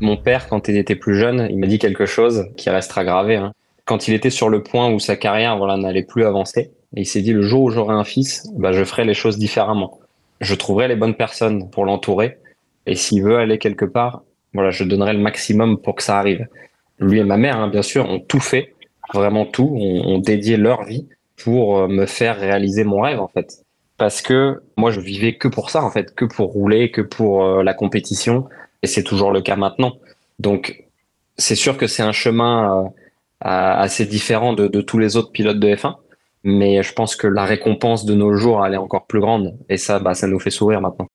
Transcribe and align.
Mon 0.00 0.16
père, 0.16 0.48
quand 0.48 0.68
il 0.68 0.76
était 0.76 0.94
plus 0.94 1.16
jeune, 1.16 1.48
il 1.50 1.58
m'a 1.58 1.66
dit 1.66 1.78
quelque 1.78 2.06
chose 2.06 2.46
qui 2.56 2.70
restera 2.70 3.04
gravé. 3.04 3.36
Hein. 3.36 3.52
Quand 3.84 4.06
il 4.06 4.14
était 4.14 4.30
sur 4.30 4.48
le 4.48 4.62
point 4.62 4.90
où 4.92 5.00
sa 5.00 5.16
carrière 5.16 5.56
voilà, 5.58 5.76
n'allait 5.76 6.04
plus 6.04 6.24
avancer, 6.24 6.70
il 6.94 7.06
s'est 7.06 7.22
dit 7.22 7.32
le 7.32 7.42
jour 7.42 7.62
où 7.62 7.70
j'aurai 7.70 7.94
un 7.94 8.04
fils, 8.04 8.48
bah, 8.56 8.72
je 8.72 8.84
ferai 8.84 9.04
les 9.04 9.14
choses 9.14 9.38
différemment. 9.38 9.98
Je 10.40 10.54
trouverai 10.54 10.88
les 10.88 10.96
bonnes 10.96 11.16
personnes 11.16 11.68
pour 11.70 11.84
l'entourer. 11.84 12.38
Et 12.86 12.94
s'il 12.94 13.22
veut 13.22 13.38
aller 13.38 13.58
quelque 13.58 13.84
part, 13.84 14.22
voilà, 14.54 14.70
je 14.70 14.84
donnerai 14.84 15.12
le 15.12 15.18
maximum 15.18 15.78
pour 15.78 15.96
que 15.96 16.02
ça 16.02 16.18
arrive. 16.18 16.46
Lui 17.00 17.18
et 17.18 17.24
ma 17.24 17.36
mère, 17.36 17.58
hein, 17.58 17.68
bien 17.68 17.82
sûr, 17.82 18.08
ont 18.08 18.20
tout 18.20 18.40
fait, 18.40 18.74
vraiment 19.12 19.46
tout, 19.46 19.70
ont, 19.74 20.14
ont 20.14 20.18
dédié 20.18 20.56
leur 20.56 20.84
vie 20.84 21.06
pour 21.36 21.78
euh, 21.78 21.88
me 21.88 22.06
faire 22.06 22.38
réaliser 22.38 22.84
mon 22.84 23.00
rêve, 23.00 23.20
en 23.20 23.28
fait. 23.28 23.64
Parce 23.96 24.22
que 24.22 24.62
moi, 24.76 24.90
je 24.90 25.00
vivais 25.00 25.34
que 25.34 25.48
pour 25.48 25.70
ça, 25.70 25.82
en 25.82 25.90
fait, 25.90 26.14
que 26.14 26.24
pour 26.24 26.52
rouler, 26.52 26.90
que 26.90 27.00
pour 27.00 27.44
euh, 27.44 27.62
la 27.62 27.74
compétition, 27.74 28.48
et 28.82 28.86
c'est 28.86 29.02
toujours 29.02 29.32
le 29.32 29.40
cas 29.40 29.56
maintenant. 29.56 29.96
Donc, 30.38 30.84
c'est 31.36 31.54
sûr 31.54 31.76
que 31.76 31.86
c'est 31.86 32.02
un 32.02 32.12
chemin 32.12 32.84
euh, 32.84 32.88
assez 33.40 34.06
différent 34.06 34.52
de, 34.52 34.80
tous 34.80 34.98
les 34.98 35.16
autres 35.16 35.32
pilotes 35.32 35.58
de 35.58 35.68
F1, 35.68 35.96
mais 36.44 36.82
je 36.82 36.92
pense 36.92 37.16
que 37.16 37.26
la 37.26 37.44
récompense 37.44 38.04
de 38.04 38.14
nos 38.14 38.34
jours, 38.34 38.64
elle 38.64 38.74
est 38.74 38.78
encore 38.78 39.06
plus 39.06 39.20
grande, 39.20 39.56
et 39.68 39.76
ça, 39.76 39.98
bah, 39.98 40.14
ça 40.14 40.26
nous 40.26 40.40
fait 40.40 40.50
sourire 40.50 40.80
maintenant. 40.80 41.06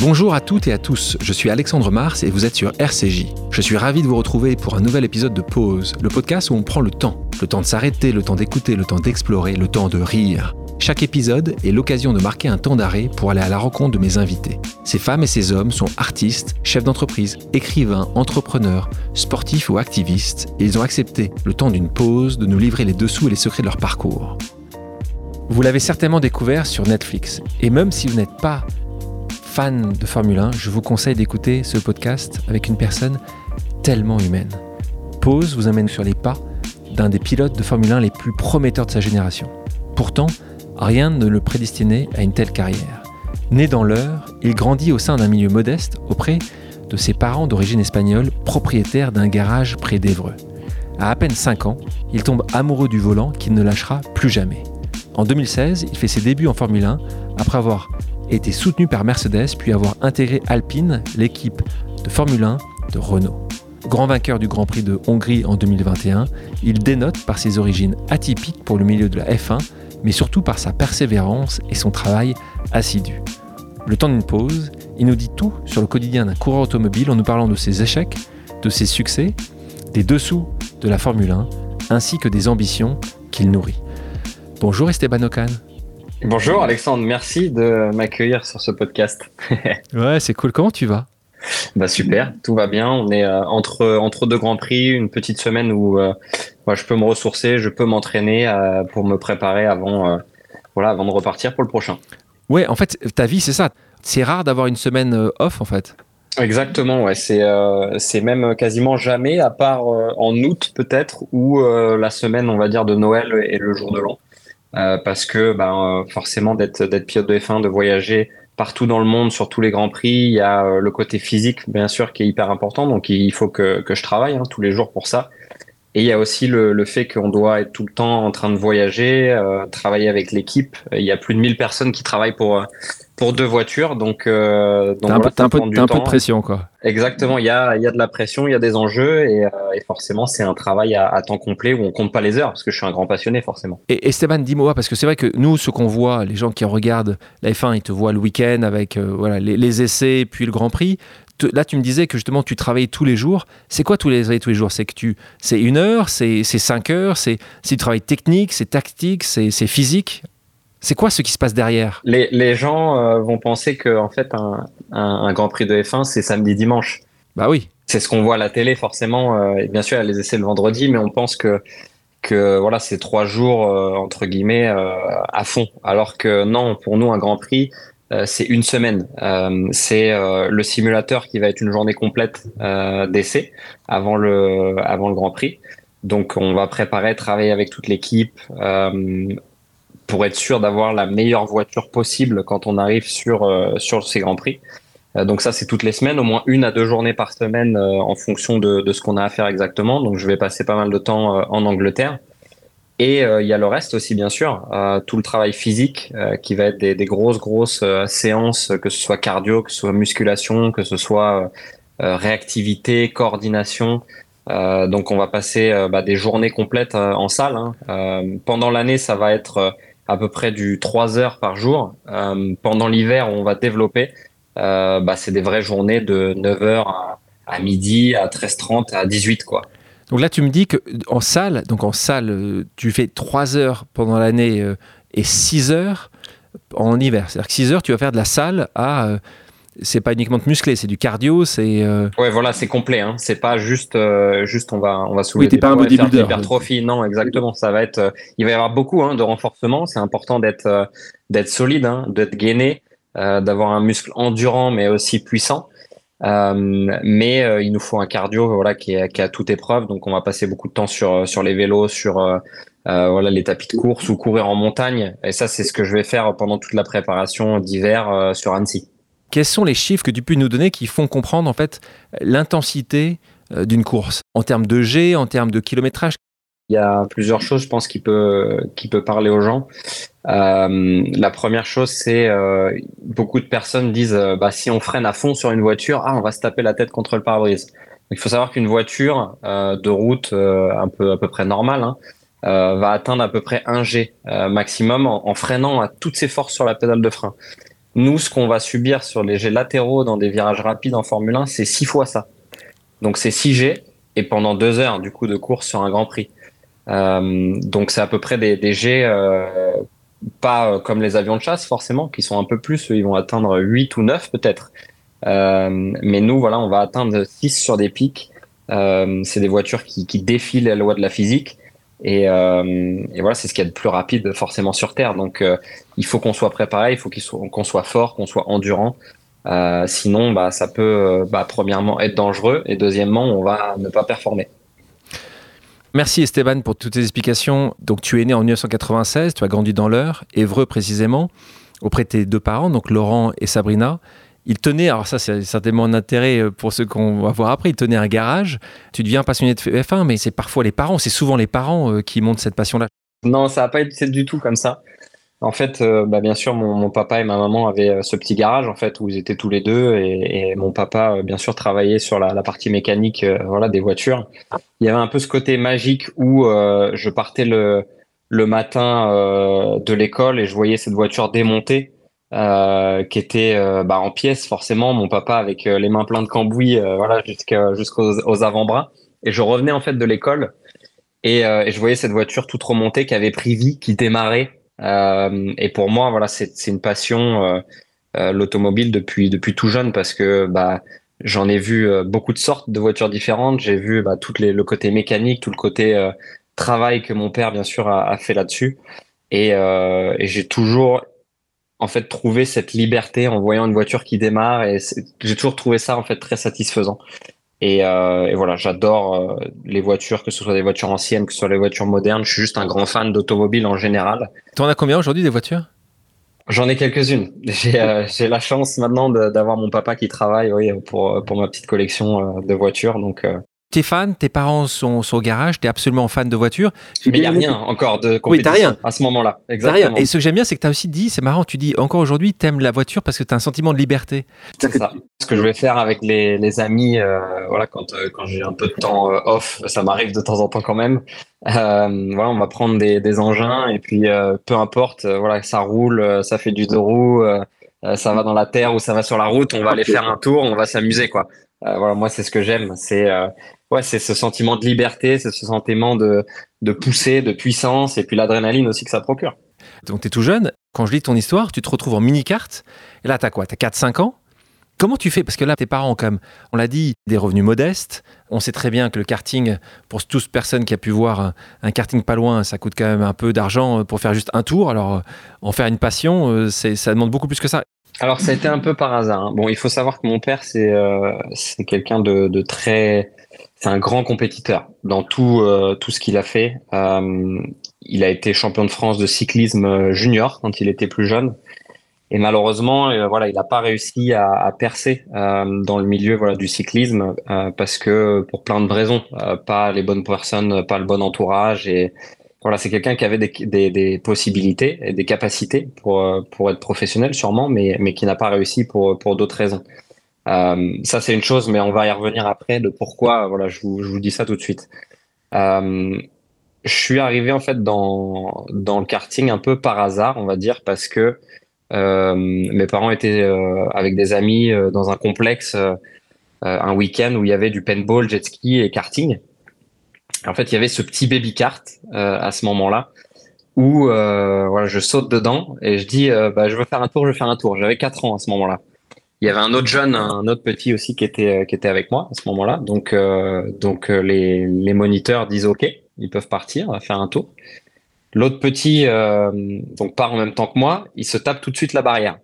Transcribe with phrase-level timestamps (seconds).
[0.00, 3.24] Bonjour à toutes et à tous, je suis Alexandre Mars et vous êtes sur RCJ.
[3.50, 6.54] Je suis ravi de vous retrouver pour un nouvel épisode de Pause, le podcast où
[6.54, 7.30] on prend le temps.
[7.40, 10.54] Le temps de s'arrêter, le temps d'écouter, le temps d'explorer, le temps de rire.
[10.78, 13.98] Chaque épisode est l'occasion de marquer un temps d'arrêt pour aller à la rencontre de
[13.98, 14.58] mes invités.
[14.84, 20.64] Ces femmes et ces hommes sont artistes, chefs d'entreprise, écrivains, entrepreneurs, sportifs ou activistes, et
[20.64, 23.62] ils ont accepté, le temps d'une pause, de nous livrer les dessous et les secrets
[23.62, 24.36] de leur parcours.
[25.48, 28.66] Vous l'avez certainement découvert sur Netflix, et même si vous n'êtes pas
[29.30, 33.18] fan de Formule 1, je vous conseille d'écouter ce podcast avec une personne
[33.82, 34.50] tellement humaine.
[35.20, 36.34] Pause vous amène sur les pas
[36.94, 39.48] d'un des pilotes de Formule 1 les plus prometteurs de sa génération.
[39.94, 40.26] Pourtant,
[40.76, 43.02] rien ne le prédestinait à une telle carrière.
[43.50, 46.38] Né dans l'heure, il grandit au sein d'un milieu modeste auprès
[46.88, 50.34] de ses parents d'origine espagnole, propriétaires d'un garage près d'Evreux.
[50.98, 51.76] À à peine 5 ans,
[52.12, 54.62] il tombe amoureux du volant qu'il ne lâchera plus jamais.
[55.14, 56.98] En 2016, il fait ses débuts en Formule 1
[57.38, 57.88] après avoir
[58.30, 61.62] été soutenu par Mercedes puis avoir intégré Alpine, l'équipe
[62.02, 62.58] de Formule 1
[62.92, 63.48] de Renault.
[63.88, 66.24] Grand vainqueur du Grand Prix de Hongrie en 2021,
[66.62, 69.58] il dénote par ses origines atypiques pour le milieu de la F1,
[70.04, 72.34] mais surtout par sa persévérance et son travail
[72.72, 73.20] assidu.
[73.86, 77.16] Le temps d'une pause, il nous dit tout sur le quotidien d'un coureur automobile en
[77.16, 78.16] nous parlant de ses échecs,
[78.62, 79.34] de ses succès,
[79.92, 80.46] des dessous
[80.80, 81.48] de la Formule 1,
[81.90, 82.98] ainsi que des ambitions
[83.30, 83.82] qu'il nourrit.
[84.60, 85.46] Bonjour Esteban Ocon.
[86.22, 89.30] Bonjour Alexandre, merci de m'accueillir sur ce podcast.
[89.92, 90.52] ouais, c'est cool.
[90.52, 91.06] Comment tu vas?
[91.76, 92.90] Bah super, tout va bien.
[92.90, 96.12] On est euh, entre entre deux grands prix, une petite semaine où euh,
[96.72, 100.20] je peux me ressourcer, je peux m'entraîner euh, pour me préparer avant
[100.74, 101.98] voilà avant de repartir pour le prochain.
[102.48, 103.70] Ouais, en fait, ta vie c'est ça.
[104.02, 105.96] C'est rare d'avoir une semaine off en fait.
[106.38, 107.14] Exactement, ouais.
[107.14, 107.42] C'est
[107.98, 112.84] c'est même quasiment jamais, à part en août peut-être, ou la semaine, on va dire,
[112.84, 114.18] de Noël et le jour de l'an.
[114.72, 119.32] Parce que ben, forcément d'être d'être pilote de F1, de voyager partout dans le monde
[119.32, 122.22] sur tous les grands prix, il y a euh, le côté physique bien sûr qui
[122.22, 125.06] est hyper important, donc il faut que, que je travaille hein, tous les jours pour
[125.06, 125.30] ça.
[125.96, 128.32] Et il y a aussi le, le fait qu'on doit être tout le temps en
[128.32, 130.76] train de voyager, euh, travailler avec l'équipe.
[130.92, 132.66] Il y a plus de 1000 personnes qui travaillent pour
[133.16, 136.68] pour deux voitures, donc euh, donc un, peu, un, peu, un peu de pression quoi.
[136.82, 139.44] Exactement, il y a y a de la pression, il y a des enjeux et,
[139.44, 142.38] euh, et forcément c'est un travail à, à, temps complet où on compte pas les
[142.38, 143.80] heures parce que je suis un grand passionné forcément.
[143.88, 146.64] Et Esteban, dis-moi parce que c'est vrai que nous ce qu'on voit, les gens qui
[146.64, 150.44] regardent la F1, ils te voient le week-end avec euh, voilà les, les, essais puis
[150.44, 150.98] le Grand Prix
[151.52, 153.46] là, tu me disais que justement, tu travailles tous les jours.
[153.68, 154.72] C'est quoi tous les, tous les jours?
[154.72, 157.38] C'est que tu, c'est une heure, c'est cinq heures, c'est
[157.68, 160.22] du travail technique, c'est tactique, c'est physique?
[160.84, 162.02] C'est quoi ce qui se passe derrière?
[162.04, 166.04] Les, les, gens euh, vont penser que en fait un, un, Grand Prix de F1
[166.04, 167.00] c'est samedi dimanche.
[167.36, 167.70] Bah oui.
[167.86, 169.34] C'est ce qu'on voit à la télé forcément.
[169.34, 171.62] Euh, et bien sûr, il y a les essais le vendredi, mais on pense que
[172.20, 175.68] que voilà c'est trois jours euh, entre guillemets à fond.
[175.82, 177.70] Alors que non, pour nous un Grand Prix
[178.26, 179.08] c'est une semaine.
[179.72, 182.46] C'est le simulateur qui va être une journée complète
[183.08, 183.52] d'essai
[183.88, 185.58] avant le avant le Grand Prix.
[186.02, 188.38] Donc on va préparer, travailler avec toute l'équipe
[190.06, 193.48] pour être sûr d'avoir la meilleure voiture possible quand on arrive sur
[193.78, 194.60] sur ces grands prix.
[195.16, 198.14] donc ça c'est toutes les semaines, au moins une à deux journées par semaine en
[198.14, 200.02] fonction de, de ce qu'on a à faire exactement.
[200.02, 202.18] Donc je vais passer pas mal de temps en Angleterre.
[202.98, 206.12] Et euh, il y a le reste aussi, bien sûr, euh, tout le travail physique
[206.14, 209.78] euh, qui va être des, des grosses, grosses séances, que ce soit cardio, que ce
[209.78, 211.50] soit musculation, que ce soit
[211.98, 214.02] réactivité, coordination.
[214.48, 217.56] donc on va passer bah, des journées complètes en salle.
[217.56, 218.24] Hein.
[218.44, 219.76] pendant l'année, ça va être
[220.06, 221.94] à peu près du 3 heures par jour.
[222.62, 224.12] pendant l'hiver, on va développer.
[224.56, 229.44] bah, c'est des vraies journées de 9 heures à, à midi, à 13h30, à 18
[229.44, 229.62] quoi.
[230.10, 233.56] Donc là, tu me dis que en salle, donc en salle, euh, tu fais 3
[233.56, 234.76] heures pendant l'année euh,
[235.12, 236.10] et 6 heures
[236.74, 237.30] en hiver.
[237.30, 239.18] C'est-à-dire que 6 heures, tu vas faire de la salle à.
[239.76, 241.84] Euh, c'est pas uniquement de muscler, c'est du cardio, c'est.
[242.18, 243.00] Ouais, voilà, c'est complet.
[243.00, 243.14] Hein.
[243.18, 243.98] C'est pas juste,
[244.44, 245.46] juste on va, on va soulever.
[245.46, 246.22] Oui, t'es pas un bodybuilder.
[246.22, 247.54] Hypertrophie, non, exactement.
[247.54, 248.12] Ça va être.
[248.38, 249.86] il va y avoir beaucoup hein, de renforcement.
[249.86, 250.90] C'est important d'être,
[251.30, 252.82] d'être solide, hein, d'être gainé.
[253.14, 255.68] d'avoir un muscle endurant mais aussi puissant.
[256.20, 259.86] mais il nous faut un cardio voilà qui est, qui est à toute épreuve.
[259.86, 262.14] Donc on va passer beaucoup de temps sur sur les vélos, sur
[262.84, 265.14] voilà les tapis de course ou courir en montagne.
[265.24, 268.88] Et ça c'est ce que je vais faire pendant toute la préparation d'hiver sur Annecy.
[269.34, 271.80] Quels sont les chiffres que tu peux nous donner qui font comprendre en fait
[272.20, 273.18] l'intensité
[273.50, 274.20] euh, d'une course?
[274.32, 276.14] En termes de G, en termes de kilométrage?
[276.68, 279.66] Il y a plusieurs choses, je pense, qui peut qui peut parler aux gens.
[280.28, 285.12] Euh, la première chose, c'est euh, beaucoup de personnes disent bah, si on freine à
[285.12, 287.66] fond sur une voiture, ah on va se taper la tête contre le pare-brise.
[288.12, 291.96] Il faut savoir qu'une voiture de route un peu à peu près normale hein,
[292.44, 296.54] va atteindre à peu près 1 G maximum en, en, freinant à toutes ses forces
[296.54, 297.34] sur la pédale de frein.
[297.94, 301.36] Nous, ce qu'on va subir sur les G latéraux dans des virages rapides en Formule
[301.36, 302.28] 1, c'est 6 fois ça.
[303.02, 303.84] Donc c'est 6 G
[304.16, 306.28] et pendant deux heures du coup de course sur un Grand Prix.
[306.88, 309.72] Euh, donc c'est à peu près des, des G euh,
[310.40, 313.14] pas euh, comme les avions de chasse forcément, qui sont un peu plus, ils vont
[313.14, 314.72] atteindre 8 ou 9 peut-être.
[315.26, 315.68] Euh,
[316.02, 318.30] mais nous, voilà, on va atteindre 6 sur des pics.
[318.68, 321.58] C'est des voitures qui, qui défient les lois de la physique.
[322.02, 325.14] Et, et voilà, c'est ce qu'il y a de plus rapide forcément sur Terre.
[325.14, 325.42] Donc
[325.96, 327.10] il faut qu'on soit préparé, il faut
[327.50, 328.96] qu'on soit fort, qu'on soit endurant.
[329.46, 333.88] Euh, sinon, bah, ça peut, euh, bah, premièrement, être dangereux et deuxièmement, on va ne
[333.88, 334.48] pas performer.
[335.92, 337.74] Merci Esteban pour toutes tes explications.
[337.78, 341.30] Donc, tu es né en 1996, tu as grandi dans l'Eure, Évreux précisément,
[341.82, 344.00] auprès de tes deux parents, donc Laurent et Sabrina.
[344.46, 347.70] Ils tenaient, alors ça c'est certainement un intérêt euh, pour ceux qu'on va voir après,
[347.70, 348.58] ils tenaient un garage.
[348.92, 352.20] Tu deviens passionné de F1, mais c'est parfois les parents, c'est souvent les parents qui
[352.20, 352.88] montrent cette passion-là.
[353.24, 354.82] Non, ça n'a pas été du tout comme ça.
[355.44, 358.34] En fait, euh, bah, bien sûr, mon, papa et ma maman avaient euh, ce petit
[358.34, 361.54] garage en fait où ils étaient tous les deux et, mon papa, euh, bien sûr,
[361.54, 364.30] travaillait sur la, partie mécanique, voilà, des voitures.
[364.80, 367.84] Il y avait un peu ce côté magique où je partais le
[368.30, 371.92] le matin de l'école et je voyais cette voiture démontée
[372.34, 373.54] qui était
[373.84, 374.92] bah, en pièces forcément.
[374.92, 377.22] Mon papa avec les mains pleines de cambouis, voilà,
[377.74, 378.90] jusqu'aux avant-bras.
[379.22, 380.52] Et je revenais en fait de l'école
[381.22, 384.50] et, je voyais cette voiture toute remontée qui avait pris vie, qui démarrait
[384.80, 387.60] euh, et pour moi, voilà, c'est une passion euh,
[388.16, 390.82] euh, l'automobile depuis depuis tout jeune parce que bah
[391.20, 393.60] j'en ai vu beaucoup de sortes de voitures différentes.
[393.60, 396.10] J'ai vu bah, tout les, le côté mécanique, tout le côté
[396.56, 398.78] travail que mon père bien sûr a, fait là-dessus.
[399.30, 399.52] Et
[400.20, 401.04] j'ai toujours
[401.84, 404.78] en fait trouvé cette liberté en voyant une voiture qui démarre et
[405.20, 406.98] j'ai toujours trouvé ça en fait très satisfaisant.
[407.62, 411.38] Euh, et, voilà, j'adore euh, les voitures, que ce soit des voitures anciennes, que ce
[411.38, 412.24] soit des voitures modernes.
[412.24, 414.30] Je suis juste un grand fan d'automobile en général.
[414.54, 415.70] Tu en as combien aujourd'hui des voitures?
[416.48, 417.32] J'en ai quelques-unes.
[417.74, 421.66] Euh, j'ai la chance maintenant d'avoir mon papa qui travaille oui, pour, pour ma petite
[421.66, 422.98] collection de voitures.
[422.98, 423.26] Donc,
[423.74, 426.70] t'es fan, tes parents sont, au garage, t'es absolument fan de voitures.
[427.06, 428.76] Mais il n'y a rien encore de compétition oui, rien.
[428.84, 429.40] à ce moment-là.
[429.48, 429.94] Exactement.
[429.94, 430.00] Rien.
[430.00, 431.74] Et ce que j'aime bien, c'est que tu as aussi dit, c'est marrant, tu dis
[431.76, 434.26] encore aujourd'hui, t'aimes la voiture parce que tu as un sentiment de liberté.
[434.60, 434.92] C'est ça.
[435.20, 437.18] Ce que je vais faire avec les, les amis, euh,
[437.48, 440.38] voilà, quand, euh, quand j'ai un peu de temps euh, off, ça m'arrive de temps
[440.38, 441.00] en temps quand même.
[441.44, 444.04] voilà, on va prendre des, des engins et puis
[444.46, 447.24] peu importe, voilà, ça roule, ça fait du deux roues,
[447.96, 450.08] ça va dans la terre ou ça va sur la route, on va aller faire
[450.08, 451.26] un tour, on va s'amuser quoi.
[451.60, 453.10] voilà, moi c'est ce que j'aime, c'est
[453.74, 456.24] ouais, c'est ce sentiment de liberté, c'est ce sentiment de,
[456.62, 459.36] de pousser, de puissance, et puis l'adrénaline aussi que ça procure.
[459.86, 462.64] Donc tu es tout jeune, quand je lis ton histoire, tu te retrouves en mini-carte,
[463.04, 463.46] et là tu as quoi?
[463.46, 464.14] Tu as 4-5 ans?
[464.76, 465.22] Comment tu fais?
[465.22, 466.18] Parce que là, tes parents, comme
[466.52, 468.02] on l'a dit, des revenus modestes.
[468.28, 469.58] On sait très bien que le karting,
[469.88, 471.32] pour toute personne qui a pu voir
[471.62, 474.42] un, karting pas loin, ça coûte quand même un peu d'argent pour faire juste un
[474.42, 474.70] tour.
[474.70, 475.02] Alors,
[475.42, 477.62] en faire une passion, euh, ça demande beaucoup plus que ça.
[478.00, 479.20] Alors, ça a été un peu par hasard.
[479.20, 479.32] Hein.
[479.36, 481.12] Bon, il faut savoir que mon père, c'est euh,
[481.66, 483.12] quelqu'un de, de, très
[483.56, 486.56] c'est un grand compétiteur dans tout euh, tout ce qu'il a fait.
[486.72, 487.38] Euh,
[487.82, 491.34] il a été champion de France de cyclisme euh, junior quand il était plus jeune.
[492.10, 496.46] Et malheureusement, voilà, il n'a pas réussi à, à percer dans le milieu voilà du
[496.46, 497.14] cyclisme
[497.56, 499.02] parce que pour plein de raisons,
[499.46, 501.92] pas les bonnes personnes, pas le bon entourage et
[502.44, 506.60] voilà, c'est quelqu'un qui avait des, des, des, possibilités et des capacités pour pour être
[506.60, 509.64] professionnel sûrement, mais mais qui n'a pas réussi pour pour d'autres raisons.
[510.28, 513.26] Euh, ça, c'est une chose, mais on va y revenir après de pourquoi.
[513.28, 514.68] Voilà, je vous, je vous dis ça tout de suite.
[515.34, 515.98] Euh,
[516.64, 520.36] je suis arrivé en fait dans dans le karting un peu par hasard, on va
[520.36, 521.18] dire, parce que
[521.72, 525.56] euh, mes parents étaient euh, avec des amis euh, dans un complexe
[526.46, 529.18] un week-end où il y avait du paintball, jet ski et karting.
[530.26, 531.62] En fait, il y avait ce petit baby kart
[531.92, 532.90] à ce moment-là
[533.56, 537.12] où voilà, je saute dedans et je dis bah, je veux faire un tour, je
[537.12, 537.56] veux faire un tour.
[537.56, 538.60] J'avais 4 ans à ce moment-là.
[539.24, 541.68] Il y avait un autre jeune, un autre petit aussi qui était euh, qui était
[541.68, 542.58] avec moi à ce moment-là.
[542.58, 545.64] Donc euh, donc euh, les les moniteurs disent OK,
[545.96, 547.30] ils peuvent partir, faire un tour.
[548.12, 551.72] L'autre petit donc part en même temps que moi, il se tape tout de suite
[551.72, 552.18] la barrière.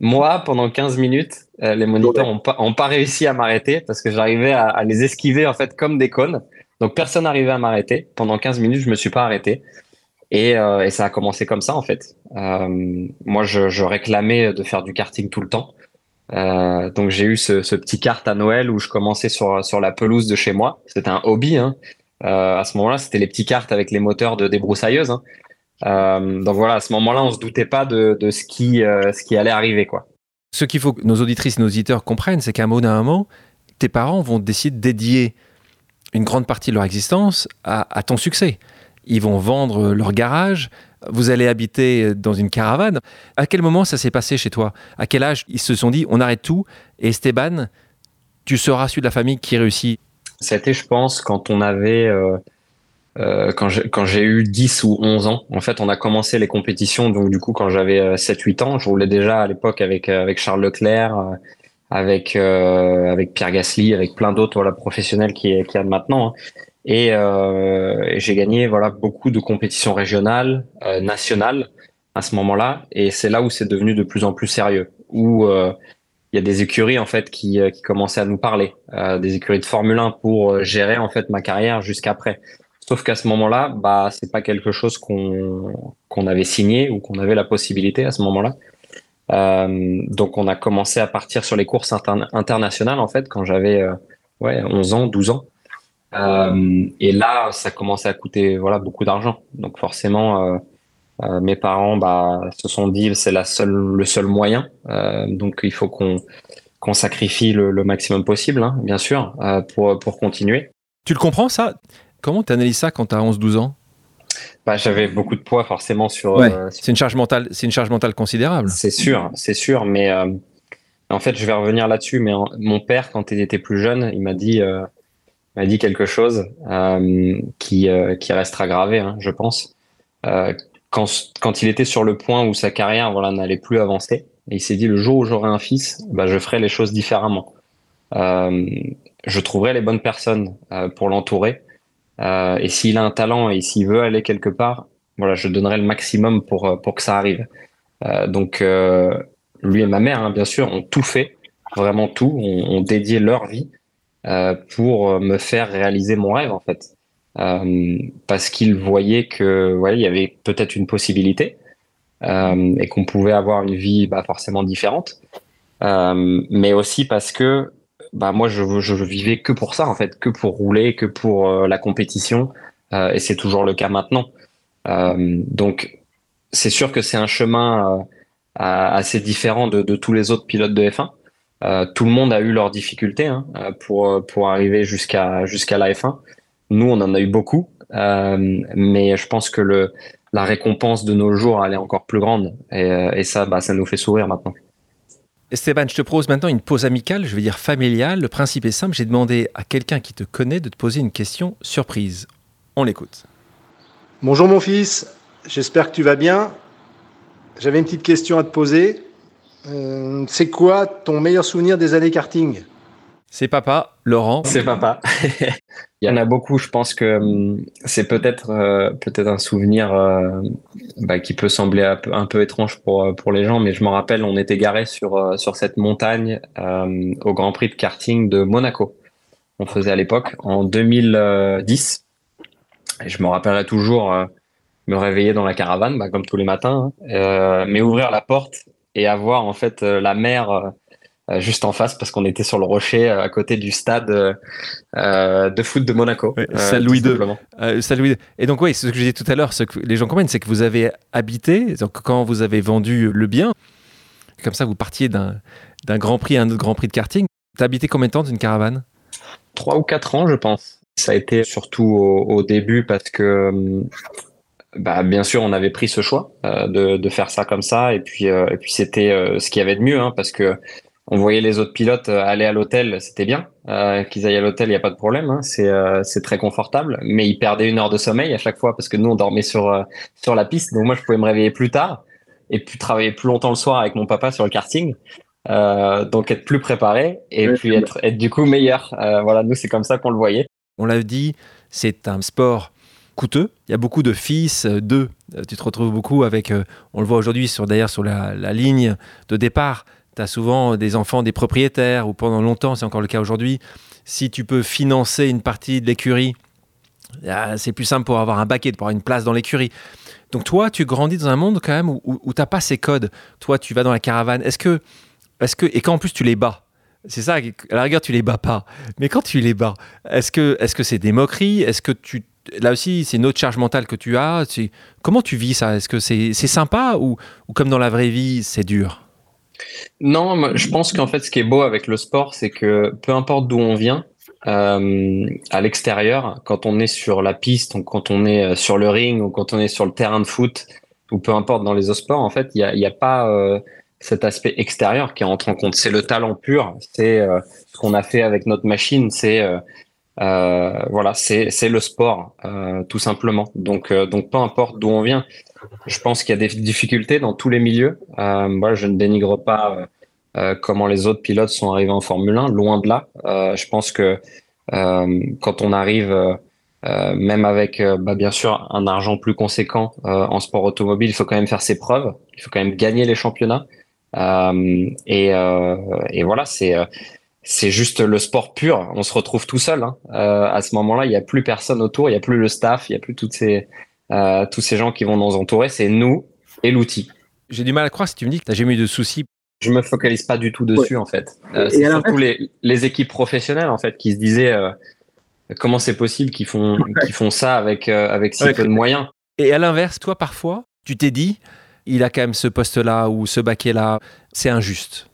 [0.00, 4.10] Moi, pendant 15 minutes, les moniteurs n'ont pas, ont pas réussi à m'arrêter parce que
[4.10, 6.42] j'arrivais à, à, les esquiver en fait comme des cônes.
[6.80, 8.08] Donc personne n'arrivait à m'arrêter.
[8.14, 9.62] Pendant 15 minutes, je me suis pas arrêté.
[10.30, 12.16] Et, euh, et, ça a commencé comme ça en fait.
[12.36, 15.74] Euh, moi, je, réclamais de faire du karting tout le temps.
[16.34, 19.92] Euh, donc j'ai eu ce, petit kart à Noël où je commençais sur sur la
[19.92, 20.82] pelouse de chez moi.
[20.86, 21.56] C'était un hobby.
[21.56, 21.76] Hein.
[22.20, 25.10] À ce moment-là, c'était les petits karts avec les moteurs de débroussailleuse.
[25.10, 25.22] Hein.
[26.42, 29.36] Donc voilà, à ce moment-là, on se doutait pas de, de ce qui ce qui
[29.36, 30.08] allait arriver quoi.
[30.54, 33.28] Ce qu'il faut que nos auditrices et nos auditeurs comprennent, c'est qu'à un moment,
[33.78, 35.34] tes parents vont décider de dédier
[36.14, 38.58] une grande partie de leur existence à, ton succès
[39.10, 40.68] ils vont vendre leur garage,
[41.08, 43.00] vous allez habiter dans une caravane.
[43.38, 44.74] À quel moment ça s'est passé chez toi?
[44.98, 46.66] À quel âge ils se sont dit on arrête tout
[46.98, 47.68] et Esteban,
[48.44, 49.98] tu seras celui de la famille qui réussit?
[50.40, 52.06] C'était, je pense, quand on avait.
[52.06, 52.38] Euh,
[53.18, 57.10] euh, quand j'ai eu 10 ou 11 ans, en fait, on a commencé les compétitions.
[57.10, 60.38] Donc, du coup, quand j'avais 7-8 ans, je roulais déjà à l'époque avec, euh, avec
[60.38, 61.16] Charles Leclerc,
[61.90, 66.28] avec, avec Pierre Gasly, avec plein d'autres voilà, professionnels qui, qui y a maintenant.
[66.28, 66.32] Hein.
[66.84, 71.68] Et, euh, j'ai gagné voilà beaucoup de compétitions régionales, euh, nationales
[72.14, 72.86] à ce moment-là.
[72.92, 75.72] Et c'est là où c'est devenu de plus en plus sérieux, où euh,
[76.32, 79.18] il y a des écuries en fait qui, euh, qui commençaient à nous parler, euh,
[79.18, 82.40] des écuries de Formule 1 pour euh, gérer en fait ma carrière jusqu'après.
[82.80, 87.18] Sauf qu'à ce moment-là, bah c'est pas quelque chose qu'on qu'on avait signé ou qu'on
[87.18, 88.56] avait la possibilité à ce moment-là.
[89.30, 91.92] Euh, donc on a commencé à partir sur les courses
[92.32, 93.86] internationales en fait quand j'avais
[94.40, 95.44] ouais 11 ans, 12 ans.
[96.14, 99.40] Euh, et là, ça commençait à coûter voilà beaucoup d'argent.
[99.54, 100.58] Donc forcément, euh,
[101.22, 104.68] euh, mes parents bah, se sont dit c'est la seule le seul moyen.
[105.28, 106.16] donc il faut qu'on
[106.80, 109.34] qu'on sacrifie le, le, maximum possible, hein, bien sûr,
[109.74, 110.70] pour pour continuer.
[111.04, 111.74] Tu le comprends ça?
[112.22, 113.74] Comment tu analyses ça quand tu as 11-12 ans?
[114.66, 116.36] Bah, j'avais beaucoup de poids forcément sur.
[116.36, 118.68] Ouais, c'est une charge mentale, c'est une charge mentale considérable.
[118.70, 120.12] C'est sûr, c'est sûr, mais
[121.10, 122.20] en fait, je vais revenir là-dessus.
[122.20, 124.62] Mais mon père, quand il était plus jeune, il m'a dit
[125.58, 129.74] m'a dit quelque chose euh, qui, euh, qui restera gravé, hein, je pense.
[130.24, 130.54] Euh,
[130.90, 131.06] quand,
[131.40, 134.60] quand il était sur le point où sa carrière voilà, n'allait plus avancer, et il
[134.60, 137.54] s'est dit le jour où j'aurai un fils, bah, je ferai les choses différemment.
[138.14, 138.66] Euh,
[139.26, 141.62] je trouverai les bonnes personnes euh, pour l'entourer.
[142.20, 144.86] Euh, et s'il a un talent et s'il veut aller quelque part,
[145.18, 147.46] voilà, je donnerai le maximum pour, pour que ça arrive.
[148.28, 148.62] donc,
[149.62, 151.36] lui et ma mère, hein, bien sûr, ont tout fait,
[151.76, 153.68] vraiment tout, ont, ont dédié leur vie
[154.26, 156.96] euh, pour me faire réaliser mon rêve en fait,
[157.38, 161.56] euh, parce qu'il voyait que ouais, il y avait peut-être une possibilité
[162.24, 165.20] euh, et qu'on pouvait avoir une vie bah, forcément différente,
[165.80, 167.70] mais aussi parce que
[168.12, 171.66] bah moi je, je vivais que pour ça en fait, que pour rouler, que pour
[171.66, 172.52] la compétition,
[172.92, 174.30] et c'est toujours le cas maintenant.
[174.86, 175.98] donc
[176.52, 178.06] c'est sûr que c'est un chemin
[178.54, 181.10] assez différent de, de, tous les autres pilotes de F1.
[181.64, 185.44] Euh, tout le monde a eu leurs difficultés hein, euh, pour euh, pour arriver jusqu'à
[185.44, 186.18] jusqu'à la F1.
[186.70, 189.92] Nous, on en a eu beaucoup, euh, mais je pense que le
[190.32, 193.72] la récompense de nos jours, elle est encore plus grande, et, et ça, bah, ça
[193.72, 194.52] nous fait sourire maintenant.
[195.50, 198.20] Esteban, je te propose maintenant une pause amicale, je vais dire familiale.
[198.20, 201.10] Le principe est simple, j'ai demandé à quelqu'un qui te connaît de te poser une
[201.10, 202.26] question surprise.
[202.76, 203.24] On l'écoute.
[204.22, 205.06] Bonjour mon fils,
[205.46, 206.52] j'espère que tu vas bien.
[207.58, 209.02] J'avais une petite question à te poser.
[209.68, 212.62] Euh, c'est quoi ton meilleur souvenir des années karting?
[213.30, 214.42] C'est papa, Laurent.
[214.44, 215.00] C'est papa.
[216.00, 216.58] Il y en a beaucoup.
[216.58, 220.40] Je pense que hum, c'est peut-être euh, peut-être un souvenir euh,
[220.98, 224.24] bah, qui peut sembler un peu, étrange pour pour les gens, mais je me rappelle,
[224.24, 228.96] on était garé sur sur cette montagne au Grand Prix de karting de Monaco.
[229.58, 232.04] On faisait à l'époque en 2010.
[233.04, 234.12] Et je me rappellerai toujours
[234.86, 238.64] me réveiller dans la caravane, bah, comme tous les matins, hein, mais ouvrir la porte
[238.98, 240.87] et avoir en fait euh, la mer euh, euh,
[241.38, 245.84] juste en face parce qu'on était sur le rocher à côté du stade de foot
[245.84, 246.34] de Monaco.
[246.36, 248.16] Oui, salle Louis II.
[248.38, 250.28] Et donc oui, ce que je disais tout à l'heure, ce que les gens comprennent,
[250.28, 253.52] c'est que vous avez habité, donc quand vous avez vendu le bien,
[254.42, 255.40] comme ça vous partiez d'un
[255.86, 257.26] Grand Prix à un autre Grand Prix de karting.
[257.56, 258.84] Tu as habité combien de temps dans une caravane?
[259.54, 260.80] Trois ou quatre ans, je pense.
[260.96, 263.88] Ça a été surtout au, au début parce que hum,
[264.76, 267.94] bah, bien sûr, on avait pris ce choix euh, de, de, faire ça comme ça,
[267.94, 270.30] et puis euh, et puis c'était euh, ce qu'il y avait de mieux, hein, parce
[270.30, 270.56] que
[271.10, 273.46] on voyait les autres pilotes aller à l'hôtel, c'était bien.
[274.10, 275.70] Qu'ils aillent à l'hôtel, il y a pas de problème, hein, c'est
[276.02, 278.96] c'est très confortable, mais ils perdaient une heure de sommeil à chaque fois parce que
[278.96, 279.84] nous on dormait sur
[280.14, 282.04] sur la piste, donc moi je pouvais me réveiller plus tard
[282.50, 284.94] et puis travailler plus longtemps le soir avec mon papa sur le karting.
[285.46, 288.94] donc être plus préparé et puis être, être du coup meilleur.
[288.98, 290.46] voilà, nous c'est comme ça qu'on le voyait.
[290.78, 291.34] On l'a dit,
[291.70, 292.72] c'est un sport
[293.16, 293.50] coûteux.
[293.68, 295.08] Il y a beaucoup de fils, d'eux.
[295.48, 296.52] Tu te retrouves beaucoup avec,
[296.94, 298.94] on le voit aujourd'hui sur, d'ailleurs sur la, la ligne
[299.28, 299.84] de départ,
[300.18, 303.60] tu as souvent des enfants des propriétaires, ou pendant longtemps, c'est encore le cas aujourd'hui,
[304.04, 306.34] si tu peux financer une partie de l'écurie,
[307.26, 309.70] ah, c'est plus simple pour avoir un baquet, pour avoir une place dans l'écurie.
[310.32, 312.78] Donc toi, tu grandis dans un monde quand même où, où, tu n'as pas ces
[312.78, 313.10] codes.
[313.40, 314.42] Toi, tu vas dans la caravane.
[314.42, 314.80] Est-ce que,
[315.40, 316.64] est que, et quand en plus tu les bats,
[317.06, 318.66] c'est ça, à la rigueur, tu les bats pas.
[318.98, 319.74] Mais quand tu les bats,
[320.10, 321.62] est-ce que c'est des moqueries?
[321.62, 322.24] Est-ce que tu
[322.60, 324.44] là aussi, c'est une autre charge mentale que tu as.
[325.02, 325.76] Comment tu vis ça?
[325.76, 327.16] Est-ce que c'est sympa ou,
[327.54, 329.07] comme dans la vraie vie, c'est dur?
[330.00, 333.12] Non, je pense qu'en fait, ce qui est beau avec le sport, c'est que peu
[333.12, 334.04] importe d'où on vient,
[334.46, 338.78] euh, à l'extérieur, quand on est sur la piste, ou quand on est euh, sur
[338.78, 340.66] le ring, ou quand on est sur le terrain de foot,
[341.10, 343.58] ou peu importe dans les autres sports, en fait, il n'y a, pas euh,
[343.98, 345.74] cet aspect extérieur qui entre en compte.
[345.74, 347.26] C'est le talent pur, c'est
[347.66, 349.44] ce qu'on a fait avec notre machine, c'est
[350.16, 352.36] voilà, c'est le sport,
[352.88, 353.50] tout simplement.
[353.54, 355.24] Donc donc peu importe d'où on vient,
[355.86, 357.98] je pense qu'il y a des difficultés dans tous les milieux.
[358.16, 359.88] moi, je ne dénigre pas
[360.36, 362.48] euh, comment les autres pilotes sont arrivés en Formule 1.
[362.48, 363.08] Loin de là.
[363.24, 364.20] Euh, je pense que
[364.72, 366.14] euh, quand on arrive,
[366.84, 371.36] même avec bah, bien sûr un argent plus conséquent en sport automobile, il faut quand
[371.36, 372.12] même faire ses preuves.
[372.36, 373.66] Il faut quand même gagner les championnats.
[374.14, 376.76] Et, et, voilà, c'est
[377.42, 378.92] c'est juste le sport pur.
[378.94, 379.82] On se retrouve tout seul.
[379.82, 379.96] Hein.
[380.10, 382.88] à ce moment-là, il n'y a plus personne autour, il n'y a plus le staff,
[382.88, 383.66] il n'y a plus toutes ces,
[384.10, 385.68] tous ces gens qui vont nous entourer.
[385.68, 386.26] C'est nous
[386.62, 387.10] et l'outil.
[387.50, 388.86] J'ai du mal à croire si tu me dis que tu n'as jamais eu de
[388.86, 389.24] soucis
[389.60, 391.36] je me focalise pas du tout dessus en fait.
[391.54, 394.70] Euh, c'est surtout les, les, équipes professionnelles en fait qui se disaient euh,
[395.58, 399.06] comment c'est possible qu'ils font qu'ils font ça avec euh, avec si peu de moyens.
[399.36, 401.40] Et à l'inverse, toi parfois, tu t'es dit
[401.86, 403.98] il a quand même ce poste là ou ce baquet là,
[404.32, 405.08] c'est injuste.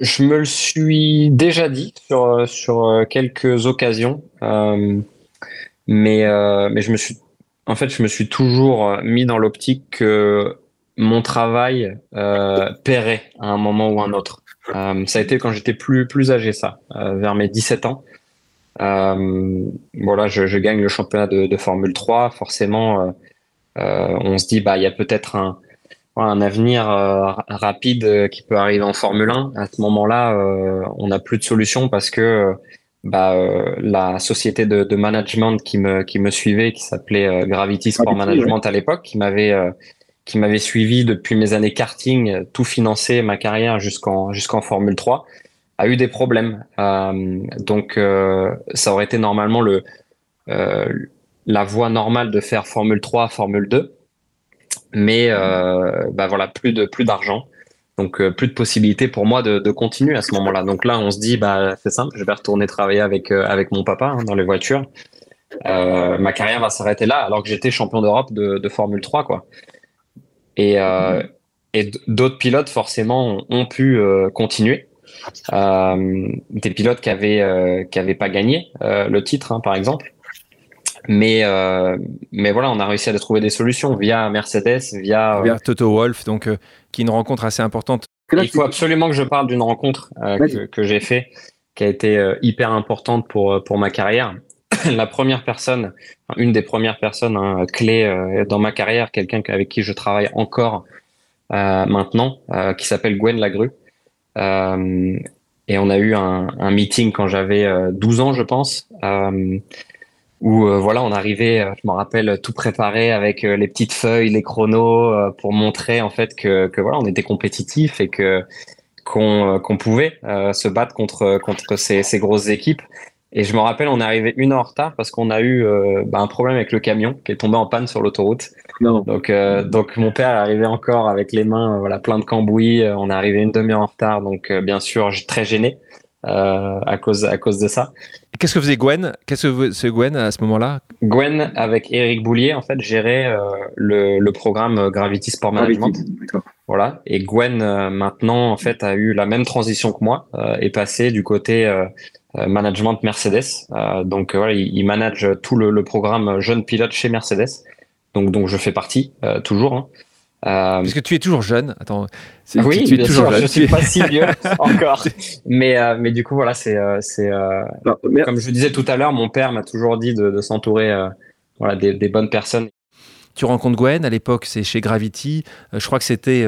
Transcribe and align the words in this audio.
Je 0.00 0.22
me 0.22 0.38
le 0.38 0.44
suis 0.46 1.30
déjà 1.30 1.68
dit 1.68 1.94
sur 2.08 2.48
sur 2.48 3.04
quelques 3.08 3.66
occasions, 3.66 4.24
mais 4.40 5.04
mais 5.86 6.82
je 6.82 6.90
me 6.90 6.96
suis 6.96 7.18
en 7.70 7.74
fait 7.74 7.88
je 7.88 8.02
me 8.02 8.08
suis 8.08 8.28
toujours 8.28 8.98
mis 9.02 9.24
dans 9.24 9.38
l'optique 9.38 9.84
que 9.90 10.58
mon 10.96 11.22
travail 11.22 11.98
euh, 12.14 12.70
paierait 12.84 13.22
à 13.40 13.48
un 13.48 13.56
moment 13.56 13.90
ou 13.90 14.00
un 14.00 14.12
autre. 14.12 14.42
Euh, 14.74 15.04
ça 15.06 15.18
a 15.18 15.22
été 15.22 15.38
quand 15.38 15.50
j'étais 15.52 15.74
plus 15.74 16.06
plus 16.06 16.30
âgé, 16.30 16.52
ça, 16.52 16.80
euh, 16.94 17.14
vers 17.14 17.34
mes 17.34 17.48
17 17.48 17.86
ans. 17.86 18.04
Euh, 18.80 19.64
voilà, 19.94 20.28
je, 20.28 20.46
je, 20.46 20.58
gagne 20.58 20.80
le 20.80 20.88
championnat 20.88 21.26
de, 21.26 21.46
de 21.46 21.56
Formule 21.56 21.92
3. 21.92 22.30
Forcément, 22.30 23.00
euh, 23.00 23.10
euh, 23.78 24.16
on 24.20 24.38
se 24.38 24.46
dit, 24.46 24.60
bah, 24.60 24.76
il 24.76 24.82
y 24.82 24.86
a 24.86 24.90
peut-être 24.90 25.36
un, 25.36 25.58
un 26.16 26.40
avenir 26.40 26.84
rapide 27.48 28.28
qui 28.30 28.42
peut 28.42 28.56
arriver 28.56 28.84
en 28.84 28.92
Formule 28.92 29.30
1. 29.30 29.52
À 29.56 29.66
ce 29.66 29.80
moment-là, 29.80 30.36
on 30.98 31.08
n'a 31.08 31.18
plus 31.18 31.38
de 31.38 31.44
solution 31.44 31.88
parce 31.88 32.10
que 32.10 32.54
bah, 33.04 33.34
la 33.78 34.18
société 34.18 34.66
de, 34.66 34.84
de, 34.84 34.96
management 34.96 35.56
qui 35.58 35.78
me, 35.78 36.02
qui 36.02 36.18
me 36.18 36.30
suivait, 36.30 36.72
qui 36.72 36.82
s'appelait 36.82 37.46
Gravity 37.46 37.92
Sport 37.92 38.14
Management 38.14 38.64
à 38.66 38.70
l'époque, 38.70 39.02
qui 39.02 39.18
m'avait 39.18 39.54
qui 40.24 40.38
m'avait 40.38 40.58
suivi 40.58 41.04
depuis 41.04 41.34
mes 41.34 41.54
années 41.54 41.72
karting, 41.72 42.44
tout 42.52 42.64
financé 42.64 43.22
ma 43.22 43.36
carrière 43.36 43.80
jusqu'en 43.80 44.32
jusqu'en 44.32 44.60
Formule 44.60 44.94
3, 44.94 45.26
a 45.80 45.88
eu 45.88 45.96
des 45.96 46.08
problèmes. 46.08 46.64
Euh, 46.78 47.40
donc 47.58 47.96
euh, 47.96 48.54
ça 48.74 48.92
aurait 48.92 49.04
été 49.04 49.18
normalement 49.18 49.60
le 49.60 49.82
euh, 50.48 50.86
la 51.46 51.64
voie 51.64 51.88
normale 51.88 52.30
de 52.30 52.40
faire 52.40 52.66
Formule 52.66 53.00
3, 53.00 53.28
Formule 53.28 53.68
2, 53.68 53.94
mais 54.92 55.30
bah 55.30 56.26
voilà 56.28 56.48
plus 56.48 56.72
de 56.72 56.84
plus 56.84 57.04
d'argent. 57.04 57.46
Donc 58.02 58.22
plus 58.30 58.48
de 58.48 58.52
possibilités 58.52 59.08
pour 59.08 59.26
moi 59.26 59.42
de, 59.42 59.58
de 59.58 59.70
continuer 59.70 60.16
à 60.16 60.22
ce 60.22 60.34
moment-là. 60.34 60.62
Donc 60.62 60.84
là, 60.84 60.98
on 60.98 61.10
se 61.10 61.18
dit, 61.18 61.36
bah 61.36 61.76
c'est 61.82 61.90
simple, 61.90 62.16
je 62.16 62.24
vais 62.24 62.32
retourner 62.32 62.66
travailler 62.66 63.00
avec 63.00 63.30
avec 63.30 63.72
mon 63.72 63.84
papa 63.84 64.06
hein, 64.06 64.24
dans 64.24 64.34
les 64.34 64.44
voitures. 64.44 64.84
ma 65.64 66.32
carrière 66.32 66.60
va 66.60 66.70
s'arrêter 66.70 67.06
là, 67.06 67.16
alors 67.16 67.42
que 67.42 67.48
j'étais 67.48 67.70
champion 67.70 68.00
d'Europe 68.00 68.32
de, 68.32 68.58
de 68.58 68.68
Formule 68.68 69.00
3, 69.00 69.24
quoi. 69.24 69.46
Et, 70.60 70.78
euh, 70.78 71.22
et 71.72 71.90
d'autres 72.06 72.36
pilotes, 72.36 72.68
forcément, 72.68 73.44
ont 73.48 73.66
pu 73.66 73.98
euh, 73.98 74.28
continuer. 74.30 74.88
Euh, 75.52 76.28
des 76.50 76.70
pilotes 76.70 77.00
qui 77.00 77.10
avaient, 77.10 77.88
qui 77.90 77.98
avaient 77.98 78.14
pas 78.14 78.28
gagné 78.28 78.72
le 78.80 79.20
titre, 79.20 79.52
hein, 79.52 79.60
par 79.60 79.74
exemple. 79.74 80.12
Mais, 81.08 81.42
mais 82.32 82.52
voilà, 82.52 82.70
on 82.70 82.78
a 82.80 82.86
réussi 82.86 83.10
à 83.10 83.18
trouver 83.18 83.40
des 83.40 83.50
solutions 83.50 83.96
via 83.96 84.28
Mercedes, 84.30 84.82
via, 85.00 85.40
via 85.42 85.58
Toto 85.58 85.90
Wolf, 85.90 86.24
donc 86.24 86.48
qui 86.92 87.02
est 87.02 87.04
une 87.04 87.10
rencontre 87.10 87.44
assez 87.44 87.62
importante. 87.62 88.06
Il 88.32 88.48
faut 88.48 88.62
absolument 88.62 89.08
que 89.08 89.14
je 89.14 89.22
parle 89.22 89.46
d'une 89.46 89.62
rencontre 89.62 90.10
que, 90.16 90.66
que 90.66 90.82
j'ai 90.82 91.00
fait, 91.00 91.30
qui 91.74 91.84
a 91.84 91.88
été 91.88 92.34
hyper 92.42 92.70
importante 92.72 93.28
pour 93.28 93.64
pour 93.64 93.78
ma 93.78 93.90
carrière. 93.90 94.34
la 94.90 95.06
première 95.06 95.44
personne, 95.44 95.92
une 96.36 96.52
des 96.52 96.62
premières 96.62 96.98
personnes 96.98 97.36
hein, 97.36 97.66
clés 97.72 98.04
euh, 98.04 98.44
dans 98.44 98.58
ma 98.58 98.72
carrière, 98.72 99.10
quelqu'un 99.10 99.42
avec 99.48 99.68
qui 99.68 99.82
je 99.82 99.92
travaille 99.92 100.28
encore 100.34 100.84
euh, 101.52 101.86
maintenant, 101.86 102.38
euh, 102.50 102.74
qui 102.74 102.86
s'appelle 102.86 103.18
Gwen 103.18 103.38
Lagru. 103.38 103.70
et 104.36 105.78
on 105.78 105.90
a 105.90 105.98
eu 105.98 106.14
un, 106.14 106.48
un 106.58 106.70
meeting 106.70 107.12
quand 107.12 107.28
j'avais 107.28 107.66
12 107.92 108.20
ans, 108.20 108.32
je 108.32 108.42
pense, 108.42 108.88
où 110.40 110.66
voilà, 110.66 111.02
on 111.02 111.12
arrivait, 111.12 111.66
je 111.82 111.86
me 111.86 111.92
rappelle, 111.92 112.40
tout 112.42 112.52
préparé 112.52 113.12
avec 113.12 113.42
les 113.42 113.68
petites 113.68 113.92
feuilles, 113.92 114.30
les 114.30 114.42
chronos, 114.42 115.32
pour 115.38 115.52
montrer 115.52 116.00
en 116.00 116.10
fait 116.10 116.34
que, 116.34 116.68
que 116.68 116.80
voilà, 116.80 116.98
on 116.98 117.04
était 117.06 117.22
compétitif 117.22 118.00
et 118.00 118.08
que 118.08 118.42
qu'on 119.04 119.76
pouvait 119.78 120.18
se 120.22 120.68
battre 120.68 120.94
contre 120.94 121.38
contre 121.38 121.76
ces, 121.76 122.02
ces 122.02 122.18
grosses 122.18 122.48
équipes. 122.48 122.82
Et 123.32 123.44
je 123.44 123.54
me 123.54 123.60
rappelle, 123.60 123.86
on 123.88 124.00
est 124.00 124.04
arrivé 124.04 124.34
une 124.36 124.52
heure 124.52 124.60
en 124.60 124.64
retard 124.64 124.94
parce 124.96 125.10
qu'on 125.10 125.30
a 125.30 125.40
eu 125.40 125.64
euh, 125.64 126.02
bah, 126.04 126.18
un 126.18 126.26
problème 126.26 126.56
avec 126.56 126.72
le 126.72 126.80
camion 126.80 127.14
qui 127.24 127.30
est 127.30 127.36
tombé 127.36 127.56
en 127.56 127.66
panne 127.66 127.86
sur 127.86 128.02
l'autoroute. 128.02 128.50
Donc, 128.80 129.30
euh, 129.30 129.62
donc 129.62 129.96
mon 129.96 130.10
père 130.10 130.30
est 130.30 130.38
arrivé 130.38 130.66
encore 130.66 131.08
avec 131.08 131.32
les 131.32 131.44
mains, 131.44 131.76
euh, 131.76 131.78
voilà, 131.78 132.00
plein 132.00 132.18
de 132.18 132.24
cambouis. 132.24 132.82
on 132.84 133.08
est 133.08 133.14
arrivé 133.14 133.40
une 133.40 133.52
demi-heure 133.52 133.82
en 133.82 133.86
retard, 133.86 134.20
donc 134.20 134.50
bien 134.50 134.80
sûr, 134.80 135.10
très 135.28 135.44
gêné 135.44 135.78
à 136.22 136.98
cause 137.00 137.24
à 137.24 137.38
cause 137.38 137.58
de 137.58 137.68
ça. 137.68 137.92
Qu'est-ce 138.40 138.54
que 138.54 138.60
faisait 138.60 138.76
Gwen? 138.76 139.12
Qu'est-ce 139.26 139.46
que 139.46 139.66
faisait 139.66 139.90
Gwen 139.90 140.16
à 140.16 140.32
ce 140.32 140.40
moment-là? 140.42 140.80
Gwen 141.02 141.52
avec 141.54 141.92
Eric 141.92 142.24
Boulier 142.24 142.54
en 142.54 142.62
fait 142.62 142.80
gérait 142.80 143.32
le, 143.76 144.18
le 144.18 144.32
programme 144.32 144.90
Gravity 144.90 145.30
Sport 145.30 145.52
Management. 145.52 145.96
Voilà. 146.66 147.02
Et 147.06 147.22
Gwen 147.22 147.58
maintenant 147.90 148.50
en 148.50 148.56
fait 148.56 148.82
a 148.82 148.94
eu 148.94 149.12
la 149.12 149.26
même 149.26 149.44
transition 149.44 149.92
que 149.92 150.02
moi, 150.02 150.28
est 150.60 150.70
passée 150.70 151.12
du 151.12 151.22
côté 151.22 151.70
euh, 152.36 152.46
management 152.46 153.02
Mercedes. 153.02 153.66
Euh, 153.72 154.04
donc 154.04 154.36
voilà, 154.36 154.52
il, 154.52 154.84
manage 154.84 155.28
tout 155.42 155.56
le, 155.56 155.82
programme 155.82 156.38
jeune 156.38 156.64
pilote 156.64 156.92
chez 156.92 157.08
Mercedes. 157.08 157.48
Donc 158.14 158.30
donc 158.30 158.46
je 158.46 158.56
fais 158.56 158.70
partie 158.70 159.12
euh, 159.24 159.40
toujours. 159.40 159.74
Hein. 159.74 159.88
Parce 160.42 160.94
que 160.94 161.00
tu 161.00 161.14
es 161.14 161.18
toujours 161.18 161.42
jeune. 161.42 161.74
Attends. 161.80 162.06
Oui, 162.56 162.84
tu, 162.84 163.00
es 163.00 163.04
toujours 163.04 163.30
jeune. 163.30 163.42
Je 163.42 163.46
suis 163.46 163.66
pas 163.66 163.82
si 163.82 164.02
vieux 164.08 164.24
encore. 164.58 165.04
Mais 165.46 165.76
mais 165.98 166.12
du 166.12 166.24
coup 166.24 166.34
voilà, 166.34 166.54
c'est 166.54 166.76
c'est 167.00 167.30
comme 168.24 168.40
je 168.40 168.50
disais 168.50 168.72
tout 168.72 168.84
à 168.88 168.96
l'heure, 168.96 169.12
mon 169.12 169.28
père 169.28 169.52
m'a 169.52 169.62
toujours 169.62 169.98
dit 169.98 170.14
de, 170.14 170.40
s'entourer 170.40 171.08
voilà 171.58 171.76
des, 171.76 171.92
des, 171.92 172.08
bonnes 172.08 172.30
personnes. 172.30 172.70
Tu 173.36 173.44
rencontres 173.44 173.76
Gwen, 173.76 174.04
à 174.04 174.10
l'époque 174.10 174.44
c'est 174.46 174.64
chez 174.64 174.80
Gravity, 174.80 175.44
je 175.72 175.86
crois 175.86 175.98
que 175.98 176.04
c'était 176.04 176.46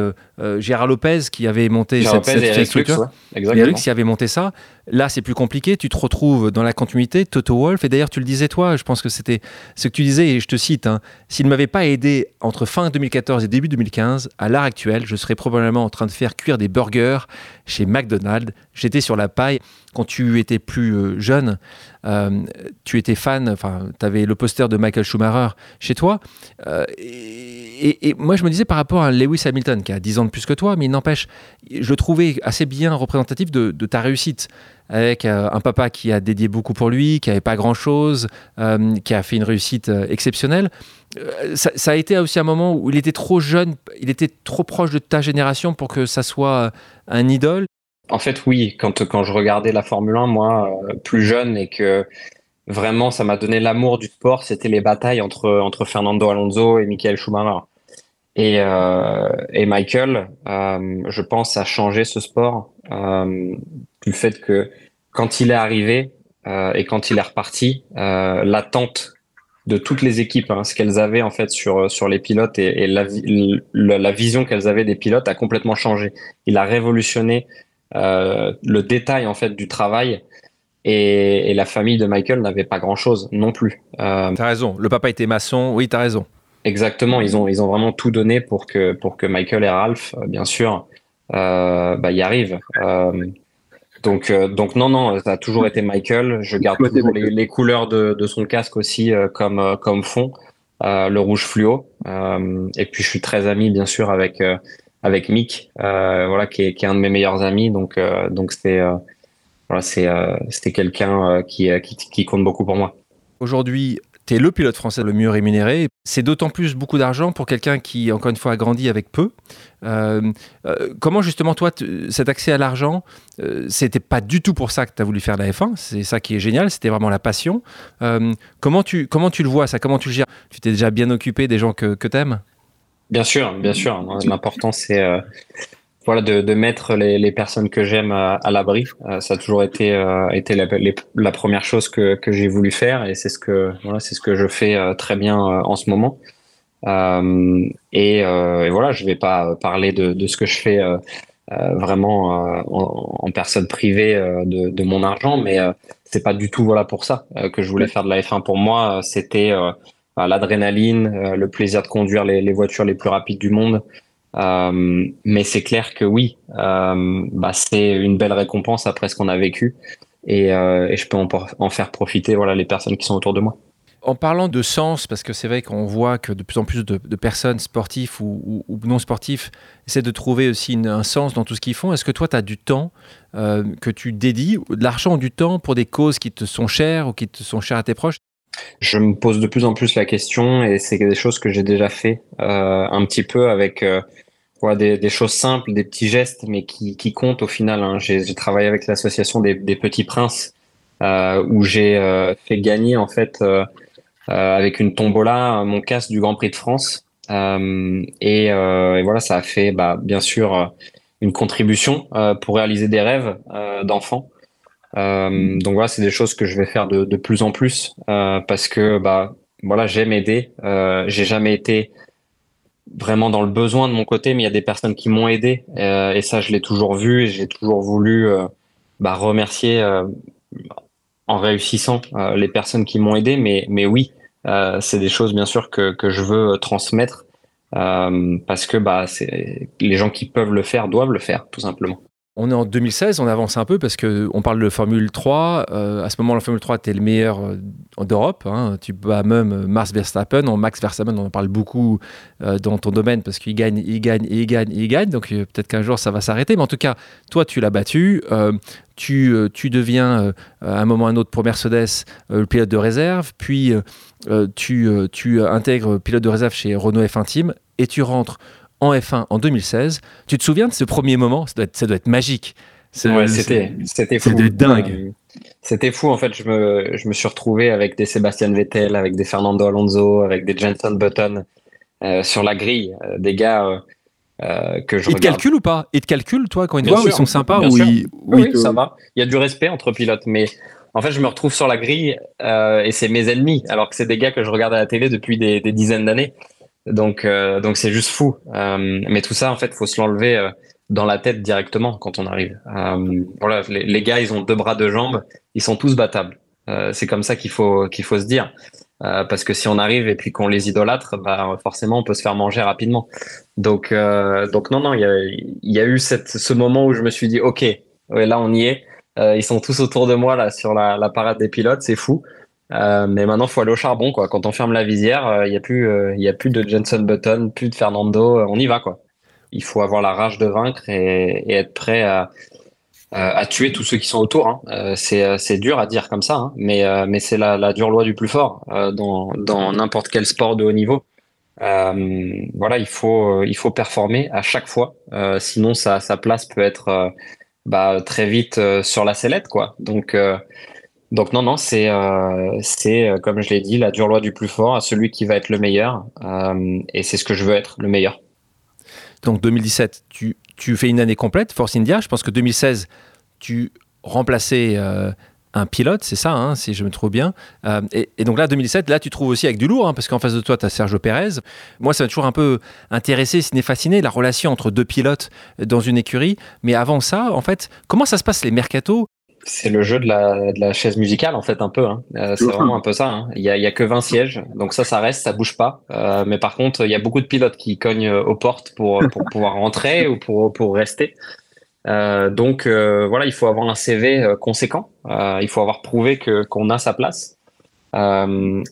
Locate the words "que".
9.01-9.09, 9.89-9.93, 30.47-30.55, 45.89-46.07, 51.69-52.07, 64.41-64.71, 88.67-88.93, 89.17-89.27, 124.87-124.93, 131.73-131.95, 131.95-132.09, 137.69-137.85, 141.89-142.15, 142.15-142.33, 143.39-143.73, 144.21-144.35, 150.37-150.47, 157.53-157.63, 165.95-166.05, 175.23-175.33, 176.19-176.33, 182.05-182.11, 183.81-183.91, 191.39-191.51, 216.35-216.45, 218.69-218.99, 235.71-235.93, 235.93-236.11, 238.67-238.77, 284.89-284.99, 293.89-293.95, 294.33-294.43, 309.43-309.55, 357.25-357.35, 362.23-362.31, 383.73-383.85, 396.19-396.45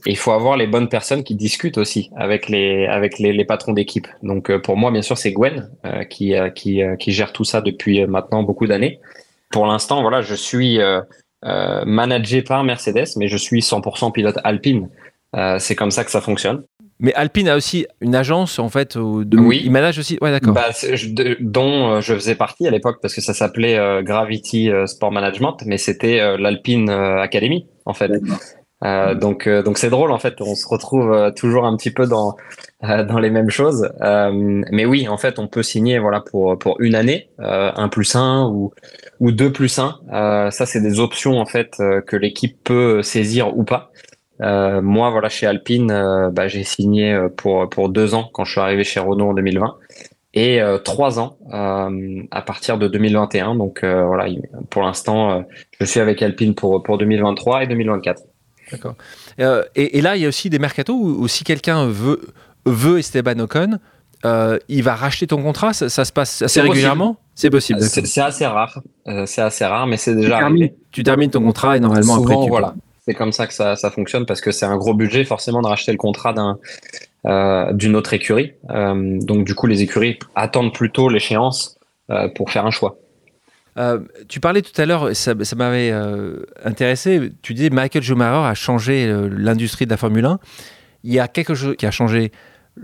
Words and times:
il 0.07 0.17
faut 0.17 0.33
avoir 0.33 0.57
les 0.57 0.67
bonnes 0.67 0.89
personnes 0.89 1.25
qui 1.25 1.35
discutent 1.35 1.79
aussi 1.79 2.11
avec 2.17 2.49
les 2.49 2.87
avec 2.87 3.19
les, 3.19 3.33
les 3.33 3.45
patrons 3.45 3.73
d'équipe. 3.73 4.07
Donc 4.23 4.57
pour 4.59 4.77
moi, 4.77 4.91
bien 4.91 5.03
sûr, 5.03 5.19
c'est 5.19 5.33
Gwen 5.33 5.71
qui 6.09 6.35
qui 6.55 6.83
qui 6.99 7.13
gère 7.13 7.33
tout 7.33 7.45
ça 7.45 7.61
depuis 7.61 8.07
maintenant 8.07 8.43
beaucoup 8.43 8.67
d'années 8.67 9.01
pour 9.51 9.67
l'instant, 9.67 10.01
voilà, 10.01 10.23
je 10.23 10.35
suis 10.35 10.81
euh, 10.81 11.01
euh, 11.45 11.85
managé 11.85 12.43
par 12.43 12.65
Mercedes, 12.65 13.09
mais 13.17 13.29
je 13.29 13.37
suis 13.37 13.61
100% 13.61 14.13
pilote 14.13 14.39
Alpine. 14.45 14.89
Euh, 15.37 15.59
c'est 15.59 15.75
comme 15.75 15.91
ça 15.91 16.05
que 16.05 16.11
ça 16.11 16.21
fonctionne. 16.21 16.63
Mais 17.03 17.15
Alpine 17.15 17.49
a 17.49 17.57
aussi 17.57 17.87
une 18.01 18.15
agence 18.15 18.59
en 18.59 18.69
fait. 18.69 18.99
De... 18.99 19.39
Oui. 19.39 19.63
Il 19.65 19.71
manage 19.71 19.99
aussi? 19.99 20.19
Ouais, 20.21 20.31
d'accord. 20.31 20.53
Bah, 20.53 20.69
dont 21.41 22.01
je 22.03 22.15
faisais 22.15 22.35
partie 22.35 22.67
à 22.67 22.71
l'époque 22.71 22.99
parce 23.01 23.15
que 23.15 23.23
ça 23.23 23.33
s'appelait 23.33 24.03
Gravity 24.03 24.69
Sport 24.85 25.11
Management, 25.11 25.57
mais 25.65 25.79
c'était 25.79 26.37
l'Alpine 26.37 26.91
Academy 26.91 27.67
en 27.87 27.95
fait. 27.95 28.13
Euh, 28.83 29.15
donc 29.15 29.47
euh, 29.47 29.63
donc 29.63 29.77
c'est 29.77 29.91
drôle 29.91 30.11
en 30.11 30.19
fait, 30.19 30.41
on 30.41 30.55
se 30.55 30.67
retrouve 30.67 31.13
euh, 31.13 31.31
toujours 31.31 31.67
un 31.67 31.77
petit 31.77 31.91
peu 31.91 32.07
dans 32.07 32.37
dans 32.83 33.19
les 33.19 33.31
mêmes 33.31 33.51
choses. 33.51 33.91
mais 34.01 34.87
oui, 34.87 35.07
en 35.09 35.19
fait, 35.19 35.39
on 35.39 35.49
peut 35.49 35.63
signer 35.63 35.99
voilà 35.99 36.21
pour 36.21 36.59
pour 36.59 36.81
une 36.81 36.95
année, 36.95 37.29
un 37.39 37.89
plus 37.89 38.15
un 38.17 38.47
ou 38.47 38.73
ou 39.21 39.33
deux 39.33 39.53
plus 39.53 39.79
un. 39.79 39.99
ça 40.51 40.67
c'est 40.67 40.81
des 40.81 40.99
options 40.99 41.39
en 41.39 41.47
fait 41.47 41.77
que 42.07 42.17
l'équipe 42.17 42.57
peut 42.65 43.03
saisir 43.03 43.57
ou 43.57 43.65
pas. 43.65 43.91
moi 44.41 45.11
voilà 45.11 45.29
chez 45.29 45.47
Alpine, 45.47 46.31
bah, 46.33 46.49
j'ai 46.49 46.65
signé 46.65 47.19
pour 47.37 47.69
pour 47.69 47.91
deux 47.91 48.15
ans 48.15 48.31
quand 48.33 48.45
je 48.45 48.53
suis 48.53 48.61
arrivé 48.61 48.85
chez 48.85 49.01
Renault 49.01 49.31
en 49.31 49.35
2020 49.35 49.77
et 50.33 50.61
trois 50.85 51.19
ans 51.21 51.37
à 51.51 52.43
partir 52.43 52.79
de 52.79 52.89
2021. 52.89 53.57
Donc 53.57 53.85
voilà, 53.85 54.27
pour 54.71 54.83
l'instant, 54.83 55.45
je 55.79 55.85
suis 55.85 56.01
avec 56.01 56.23
Alpine 56.23 56.55
pour 56.55 56.83
pour 56.83 56.97
2023 56.97 57.65
et 57.65 57.67
2024. 57.67 58.23
D'accord. 58.73 58.95
Euh, 59.41 59.65
et, 59.75 60.01
là, 60.01 60.17
il 60.17 60.23
y 60.23 60.25
a 60.25 60.29
aussi 60.29 60.51
des 60.51 60.59
mercatos 60.59 60.95
où, 60.95 61.27
si 61.29 61.45
quelqu'un 61.45 61.87
veut, 61.87 62.21
veut 62.65 62.99
Esteban 62.99 63.39
Ocon, 63.39 63.79
euh, 64.25 64.59
il 64.69 64.83
va 64.83 64.95
racheter 64.95 65.27
ton 65.27 65.43
contrat. 65.43 65.73
Ça, 65.73 65.89
se 65.89 66.13
passe 66.13 66.43
assez 66.43 66.61
régulièrement. 66.61 67.17
C'est 67.35 67.51
possible. 67.51 67.81
C'est 67.83 68.21
assez 68.21 68.47
rare. 68.47 68.81
Euh, 69.07 69.25
c'est 69.27 69.43
assez 69.43 69.65
rare, 69.65 69.87
mais 69.87 69.97
c'est 69.97 70.15
déjà. 70.15 70.41
Tu, 70.49 70.73
tu 70.93 71.03
termines 71.03 71.31
ton 71.31 71.43
contrat 71.43 71.77
et 71.77 71.81
normalement 71.81 72.17
après 72.17 72.37
tu. 72.45 72.49
Voilà. 72.49 72.75
C'est 73.07 73.15
comme 73.15 73.33
ça 73.33 73.47
que 73.47 73.55
ça, 73.55 73.77
ça 73.77 73.91
fonctionne 73.91 74.27
parce 74.27 74.43
que 74.43 74.53
c'est 74.53 74.67
un 74.67 74.77
gros 74.77 74.93
budget 74.93 75.25
forcément 75.25 75.63
de 75.63 75.67
racheter 75.67 75.91
le 75.91 75.99
contrat 75.99 76.33
d'un 76.33 76.59
d'une 77.73 77.97
autre 77.97 78.15
écurie. 78.15 78.53
donc 78.69 79.45
du 79.45 79.55
coup, 79.55 79.67
les 79.67 79.83
écuries 79.83 80.19
attendent 80.35 80.75
plutôt 80.75 81.09
l'échéance 81.09 81.79
pour 82.35 82.51
faire 82.51 82.67
un 82.67 82.71
choix. 82.71 82.99
Euh, 83.81 84.01
tu 84.29 84.41
parlais 84.41 84.61
tout 84.61 84.79
à 84.81 84.85
l'heure, 84.85 85.17
ça, 85.17 85.35
m'avait 85.57 85.91
euh, 85.91 86.45
intéressé, 86.65 87.33
tu 87.41 87.55
disais 87.55 87.71
Michael 87.71 88.03
Schumacher 88.03 88.47
a 88.47 88.55
changé 88.55 89.07
euh, 89.07 89.31
l'industrie 89.33 89.87
de 89.87 89.91
la 89.91 89.97
Formule 89.97 90.27
1. 90.27 90.39
Il 91.05 91.15
y 91.15 91.19
a 91.19 91.29
quelque 91.29 91.55
chose 91.55 91.77
qui 91.77 91.87
a 91.87 91.91
changé 91.91 92.31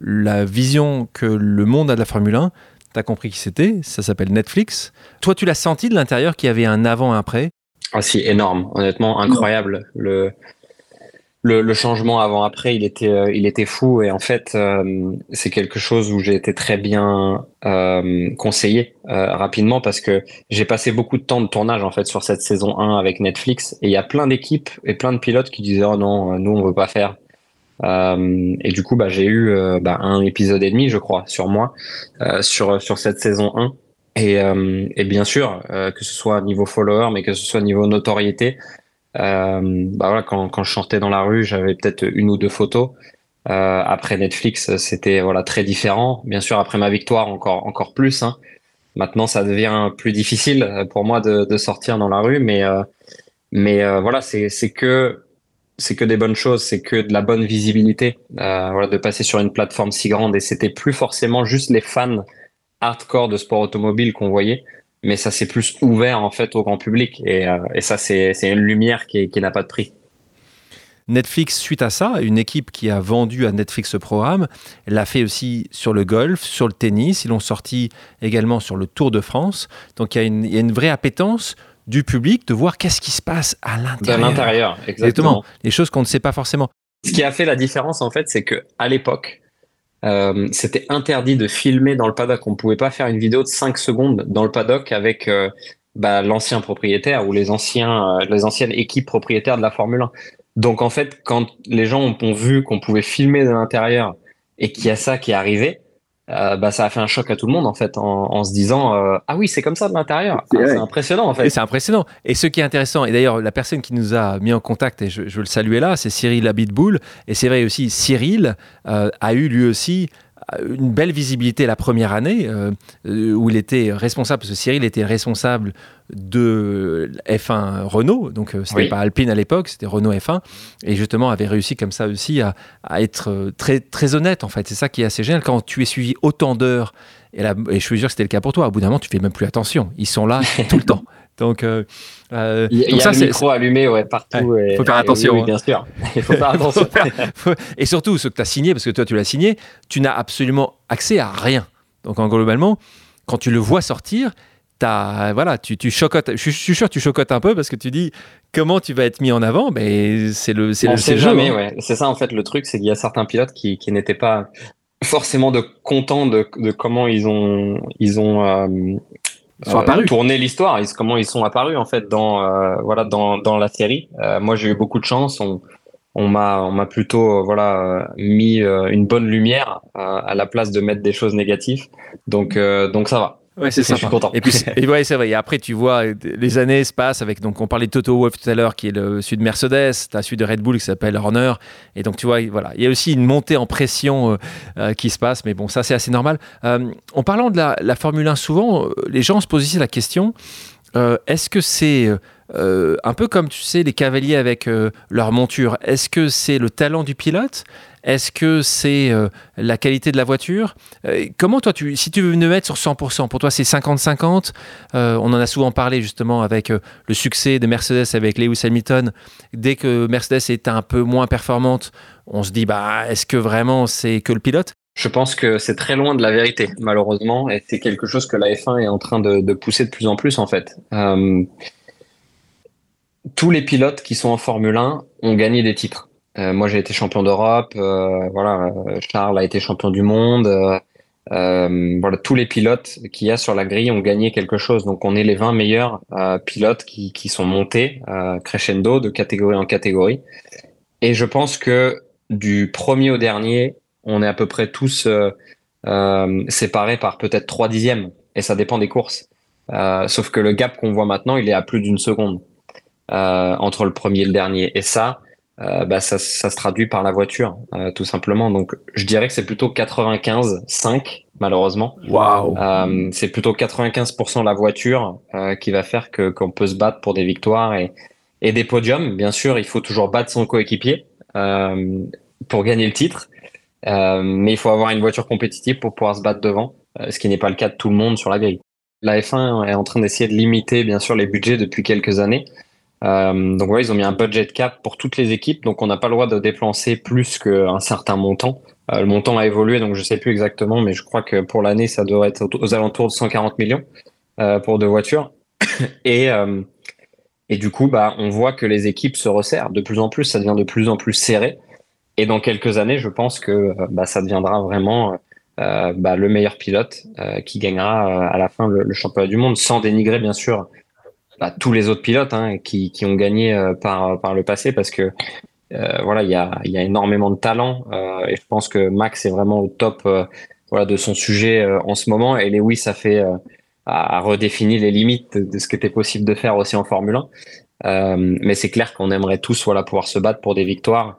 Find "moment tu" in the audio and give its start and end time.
138.87-139.09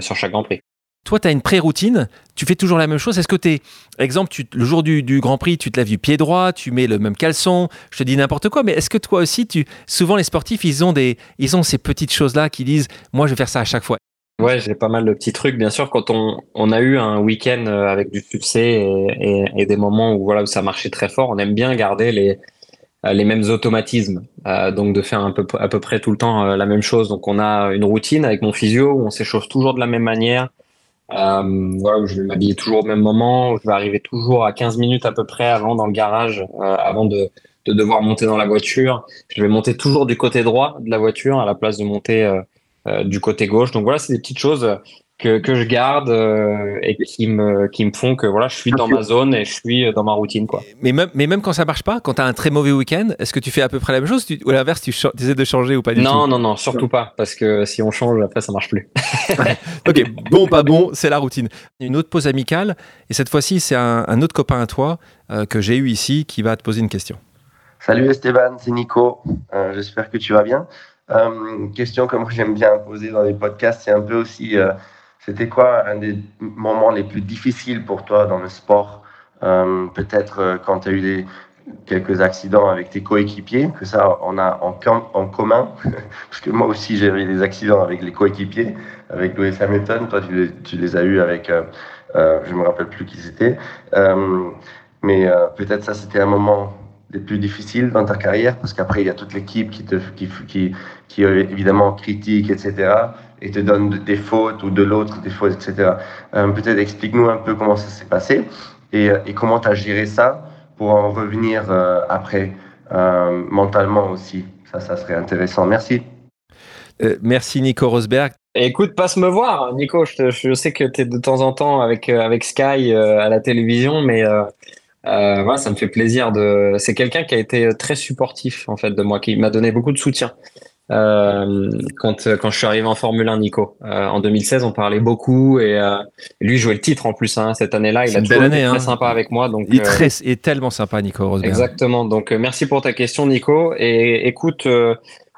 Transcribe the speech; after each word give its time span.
sur 0.00 0.16
chaque 0.16 0.30
Grand 0.30 0.44
Prix. 0.44 0.60
Toi, 1.04 1.18
tu 1.18 1.28
as 1.28 1.30
une 1.30 1.40
pré-routine, 1.40 2.08
tu 2.34 2.44
fais 2.44 2.54
toujours 2.54 2.76
la 2.76 2.86
même 2.86 2.98
chose. 2.98 3.18
Est-ce 3.18 3.26
que 3.26 3.36
tu 3.36 3.48
es, 3.48 3.60
exemple, 3.98 4.28
tu, 4.28 4.46
le 4.52 4.64
jour 4.64 4.82
du, 4.82 5.20
Grand 5.20 5.38
Prix, 5.38 5.56
tu 5.56 5.70
te 5.70 5.80
laves 5.80 5.88
du 5.88 5.98
pied 5.98 6.16
droit, 6.16 6.52
tu 6.52 6.72
mets 6.72 6.86
le 6.86 6.98
même 6.98 7.16
caleçon, 7.16 7.68
je 7.90 7.98
te 7.98 8.02
dis 8.02 8.16
n'importe 8.16 8.50
quoi, 8.50 8.62
mais 8.62 8.72
est-ce 8.72 8.90
que 8.90 8.98
toi 8.98 9.20
aussi, 9.20 9.46
tu, 9.46 9.64
souvent 9.86 10.16
les 10.16 10.24
sportifs, 10.24 10.62
ils 10.62 10.84
ont, 10.84 10.92
des, 10.92 11.16
ils 11.38 11.56
ont 11.56 11.62
ces 11.62 11.78
petites 11.78 12.12
choses-là 12.12 12.50
qui 12.50 12.64
disent, 12.64 12.88
moi, 13.12 13.26
je 13.26 13.32
vais 13.32 13.36
faire 13.36 13.48
ça 13.48 13.60
à 13.60 13.64
chaque 13.64 13.82
fois? 13.82 13.96
Ouais, 14.42 14.60
j'ai 14.60 14.74
pas 14.74 14.88
mal 14.88 15.04
de 15.04 15.12
petits 15.12 15.32
trucs. 15.32 15.56
Bien 15.56 15.70
sûr, 15.70 15.90
quand 15.90 16.10
on, 16.10 16.38
on 16.54 16.70
a 16.70 16.80
eu 16.80 16.98
un 16.98 17.18
week-end 17.18 17.64
euh, 17.66 17.86
avec 17.86 18.10
du 18.10 18.20
succès 18.20 18.82
et, 19.20 19.44
et, 19.56 19.66
des 19.66 19.76
moments 19.76 20.14
où, 20.14 20.24
voilà, 20.24 20.42
où 20.42 20.46
ça 20.46 20.62
marchait 20.62 20.90
très 20.90 21.08
fort, 21.08 21.30
on 21.30 21.38
aime 21.38 21.54
bien 21.54 21.74
garder 21.74 22.10
les, 22.10 22.30
euh, 22.30 22.36
les 23.04 23.24
mêmes 23.24 23.44
automatismes, 23.44 24.22
euh, 24.46 24.70
donc 24.70 24.94
de 24.94 25.02
faire 25.02 25.20
un 25.20 25.32
peu, 25.32 25.46
à 25.58 25.68
peu 25.68 25.80
près 25.80 26.00
tout 26.00 26.10
le 26.10 26.18
temps 26.18 26.44
la 26.44 26.66
même 26.66 26.82
chose. 26.82 27.08
Donc 27.08 27.28
on 27.28 27.38
a 27.38 27.72
une 27.72 27.84
routine 27.84 28.24
avec 28.24 28.42
mon 28.42 28.52
physio 28.52 28.92
où 28.92 29.06
on 29.06 29.10
s'échauffe 29.10 29.48
toujours 29.48 29.74
de 29.74 29.80
la 29.80 29.86
même 29.86 30.02
manière, 30.02 30.50
euh, 31.12 31.76
voilà, 31.78 32.06
je 32.06 32.20
vais 32.20 32.26
m'habiller 32.26 32.54
toujours 32.54 32.84
au 32.84 32.86
même 32.86 33.00
moment. 33.00 33.56
Je 33.56 33.66
vais 33.66 33.72
arriver 33.72 34.00
toujours 34.00 34.44
à 34.44 34.52
15 34.52 34.78
minutes 34.78 35.06
à 35.06 35.12
peu 35.12 35.24
près 35.24 35.46
avant 35.46 35.74
dans 35.74 35.86
le 35.86 35.92
garage, 35.92 36.40
euh, 36.60 36.76
avant 36.76 37.04
de, 37.04 37.30
de, 37.66 37.72
devoir 37.72 38.02
monter 38.02 38.26
dans 38.26 38.36
la 38.36 38.46
voiture. 38.46 39.06
Je 39.28 39.42
vais 39.42 39.48
monter 39.48 39.76
toujours 39.76 40.06
du 40.06 40.16
côté 40.16 40.42
droit 40.42 40.76
de 40.80 40.90
la 40.90 40.98
voiture 40.98 41.40
à 41.40 41.46
la 41.46 41.54
place 41.54 41.78
de 41.78 41.84
monter 41.84 42.24
euh, 42.24 42.40
euh 42.86 43.04
du 43.04 43.20
côté 43.20 43.46
gauche. 43.46 43.72
Donc 43.72 43.84
voilà, 43.84 43.98
c'est 43.98 44.12
des 44.12 44.20
petites 44.20 44.38
choses 44.38 44.78
que, 45.20 45.38
que 45.38 45.54
je 45.54 45.64
garde 45.64 46.08
euh, 46.08 46.78
et 46.82 46.96
qui 46.96 47.26
me, 47.26 47.68
qui 47.68 47.84
me 47.84 47.92
font 47.92 48.16
que 48.16 48.26
voilà, 48.26 48.48
je 48.48 48.56
suis 48.56 48.70
dans 48.70 48.88
ma 48.88 49.02
zone 49.02 49.34
et 49.34 49.44
je 49.44 49.52
suis 49.52 49.92
dans 49.92 50.04
ma 50.04 50.12
routine. 50.12 50.46
Quoi. 50.46 50.62
Mais, 50.80 50.92
même, 50.92 51.10
mais 51.14 51.26
même 51.26 51.42
quand 51.42 51.52
ça 51.52 51.64
marche 51.64 51.82
pas, 51.82 52.00
quand 52.00 52.14
tu 52.14 52.22
as 52.22 52.24
un 52.24 52.32
très 52.32 52.50
mauvais 52.50 52.72
week-end, 52.72 53.08
est-ce 53.18 53.32
que 53.32 53.40
tu 53.40 53.50
fais 53.50 53.62
à 53.62 53.68
peu 53.68 53.80
près 53.80 53.92
la 53.92 54.00
même 54.00 54.08
chose? 54.08 54.26
Ou 54.44 54.50
à 54.50 54.54
l'inverse, 54.54 54.80
tu, 54.80 54.90
essaies 54.90 55.34
de 55.34 55.44
changer 55.44 55.76
ou 55.76 55.82
pas 55.82 55.94
du 55.94 56.00
non, 56.00 56.10
tout? 56.10 56.18
Non, 56.18 56.28
non, 56.28 56.38
non, 56.38 56.56
surtout 56.56 56.88
pas, 56.88 57.14
parce 57.16 57.34
que 57.34 57.64
si 57.64 57.82
on 57.82 57.90
change, 57.90 58.20
après, 58.22 58.40
ça 58.40 58.52
marche 58.52 58.68
plus. 58.68 58.88
ok, 59.88 60.02
bon, 60.30 60.46
pas 60.46 60.62
bon, 60.62 60.90
c'est 60.92 61.10
la 61.10 61.18
routine. 61.18 61.48
Une 61.80 61.96
autre 61.96 62.08
pause 62.08 62.26
amicale, 62.26 62.76
et 63.08 63.14
cette 63.14 63.28
fois-ci, 63.28 63.60
c'est 63.60 63.76
un, 63.76 64.22
autre 64.22 64.34
copain 64.34 64.60
à 64.60 64.66
toi 64.66 64.98
euh, 65.30 65.46
que 65.46 65.60
j'ai 65.60 65.76
eu 65.76 65.88
ici 65.88 66.24
qui 66.26 66.42
va 66.42 66.56
te 66.56 66.62
poser 66.62 66.80
une 66.80 66.88
question. 66.88 67.16
Salut 67.78 68.10
Esteban, 68.10 68.58
c'est 68.58 68.70
Nico. 68.70 69.22
Euh, 69.54 69.72
j'espère 69.74 70.10
que 70.10 70.18
tu 70.18 70.34
vas 70.34 70.42
bien. 70.42 70.66
Euh, 71.10 71.68
question 71.74 72.06
comme 72.06 72.30
j'aime 72.30 72.54
bien 72.54 72.78
poser 72.78 73.10
dans 73.10 73.22
les 73.22 73.34
podcasts, 73.34 73.82
c'est 73.82 73.90
un 73.90 74.00
peu 74.00 74.16
aussi, 74.16 74.56
euh, 74.56 74.72
c'était 75.24 75.48
quoi 75.48 75.86
un 75.86 75.96
des 75.96 76.18
moments 76.40 76.90
les 76.90 77.04
plus 77.04 77.20
difficiles 77.20 77.84
pour 77.84 78.04
toi 78.04 78.26
dans 78.26 78.38
le 78.38 78.48
sport 78.48 79.02
euh, 79.42 79.86
Peut-être 79.88 80.60
quand 80.64 80.80
tu 80.80 80.88
as 80.88 80.92
eu 80.92 81.00
des, 81.00 81.26
quelques 81.86 82.20
accidents 82.20 82.68
avec 82.68 82.90
tes 82.90 83.02
coéquipiers, 83.02 83.70
que 83.78 83.84
ça 83.84 84.18
on 84.22 84.38
a 84.38 84.58
en, 84.62 84.78
en 85.14 85.26
commun, 85.28 85.70
parce 86.30 86.40
que 86.40 86.50
moi 86.50 86.66
aussi 86.66 86.96
j'ai 86.96 87.08
eu 87.08 87.24
des 87.26 87.42
accidents 87.42 87.82
avec 87.82 88.02
les 88.02 88.12
coéquipiers, 88.12 88.74
avec 89.10 89.36
Lewis 89.36 89.56
Hamilton, 89.60 90.08
toi 90.08 90.20
tu, 90.22 90.52
tu 90.64 90.76
les 90.76 90.96
as 90.96 91.02
eu 91.02 91.20
avec, 91.20 91.50
je 92.14 92.54
me 92.54 92.62
rappelle 92.64 92.88
plus 92.88 93.04
qui 93.04 93.18
c'était, 93.18 93.56
mais 95.02 95.30
peut-être 95.56 95.84
ça 95.84 95.94
c'était 95.94 96.20
un 96.20 96.26
moment 96.26 96.72
les 97.12 97.20
plus 97.20 97.38
difficiles 97.38 97.90
dans 97.90 98.04
ta 98.04 98.16
carrière 98.16 98.56
Parce 98.58 98.72
qu'après, 98.72 99.02
il 99.02 99.06
y 99.06 99.10
a 99.10 99.14
toute 99.14 99.34
l'équipe 99.34 99.70
qui, 99.70 99.84
te, 99.84 99.96
qui, 100.16 100.28
qui, 100.46 100.74
qui, 101.08 101.22
évidemment 101.22 101.92
critique, 101.92 102.50
etc. 102.50 102.92
et 103.42 103.50
te 103.50 103.58
donne 103.58 104.04
des 104.04 104.16
fautes 104.16 104.62
ou 104.62 104.70
de 104.70 104.82
l'autre 104.82 105.20
des 105.20 105.30
fautes, 105.30 105.52
etc. 105.52 105.92
Euh, 106.34 106.48
Peut-être 106.48 106.78
explique-nous 106.78 107.28
un 107.28 107.38
peu 107.38 107.54
comment 107.54 107.76
ça 107.76 107.88
s'est 107.88 108.04
passé 108.04 108.44
et, 108.92 109.10
et 109.26 109.34
comment 109.34 109.60
tu 109.60 109.68
as 109.68 109.74
géré 109.74 110.06
ça 110.06 110.50
pour 110.80 110.92
en 110.92 111.10
revenir 111.10 111.70
euh, 111.70 112.00
après 112.08 112.52
euh, 112.90 113.44
mentalement 113.50 114.10
aussi. 114.10 114.46
Ça, 114.72 114.80
ça 114.80 114.96
serait 114.96 115.14
intéressant. 115.14 115.66
Merci. 115.66 116.00
Euh, 117.02 117.18
merci 117.20 117.60
Nico 117.60 117.86
Rosberg. 117.90 118.32
Écoute, 118.54 118.94
passe 118.94 119.18
me 119.18 119.28
voir, 119.28 119.74
Nico. 119.74 120.06
Je, 120.06 120.30
je 120.30 120.54
sais 120.54 120.72
que 120.72 120.84
tu 120.84 121.02
es 121.02 121.04
de 121.04 121.18
temps 121.18 121.42
en 121.42 121.52
temps 121.52 121.82
avec, 121.82 122.08
avec 122.08 122.44
Sky 122.44 122.94
à 122.94 123.28
la 123.28 123.40
télévision, 123.40 124.00
mais 124.00 124.24
euh, 125.06 125.42
voilà, 125.42 125.56
ça 125.56 125.70
me 125.70 125.76
fait 125.76 125.88
plaisir 125.88 126.32
de. 126.32 126.74
C'est 126.78 126.94
quelqu'un 126.94 127.24
qui 127.24 127.34
a 127.34 127.38
été 127.38 127.70
très 127.78 127.94
supportif 127.94 128.68
en 128.68 128.76
fait 128.76 128.90
de 128.90 129.02
moi, 129.02 129.20
qui 129.20 129.36
m'a 129.36 129.50
donné 129.50 129.72
beaucoup 129.72 129.92
de 129.92 129.98
soutien. 129.98 130.32
Euh, 130.90 131.70
quand 131.98 132.28
quand 132.40 132.50
je 132.50 132.58
suis 132.58 132.66
arrivé 132.66 132.86
en 132.86 132.94
Formule 132.94 133.28
1, 133.28 133.38
Nico, 133.38 133.76
euh, 133.84 134.06
en 134.06 134.20
2016, 134.20 134.64
on 134.64 134.72
parlait 134.72 135.00
beaucoup 135.00 135.60
et 135.60 135.78
euh, 135.78 135.98
lui 136.40 136.58
jouait 136.58 136.74
le 136.74 136.80
titre 136.80 137.06
en 137.06 137.12
plus 137.12 137.38
hein, 137.38 137.54
cette 137.54 137.74
année-là. 137.74 138.06
Il 138.06 138.16
a 138.16 138.20
toujours 138.20 138.42
été 138.42 138.56
très 138.56 138.64
hein. 138.64 138.78
sympa 138.78 139.08
avec 139.08 139.30
moi. 139.30 139.48
Donc 139.48 139.66
il 139.68 139.76
est, 139.76 139.82
très, 139.82 140.06
est 140.06 140.42
tellement 140.42 140.70
sympa, 140.70 141.00
Nico 141.00 141.28
Rosberg. 141.28 141.48
Exactement. 141.48 142.04
Donc 142.04 142.32
merci 142.32 142.66
pour 142.66 142.82
ta 142.82 142.92
question, 142.92 143.26
Nico. 143.26 143.72
Et 143.78 144.26
écoute, 144.26 144.66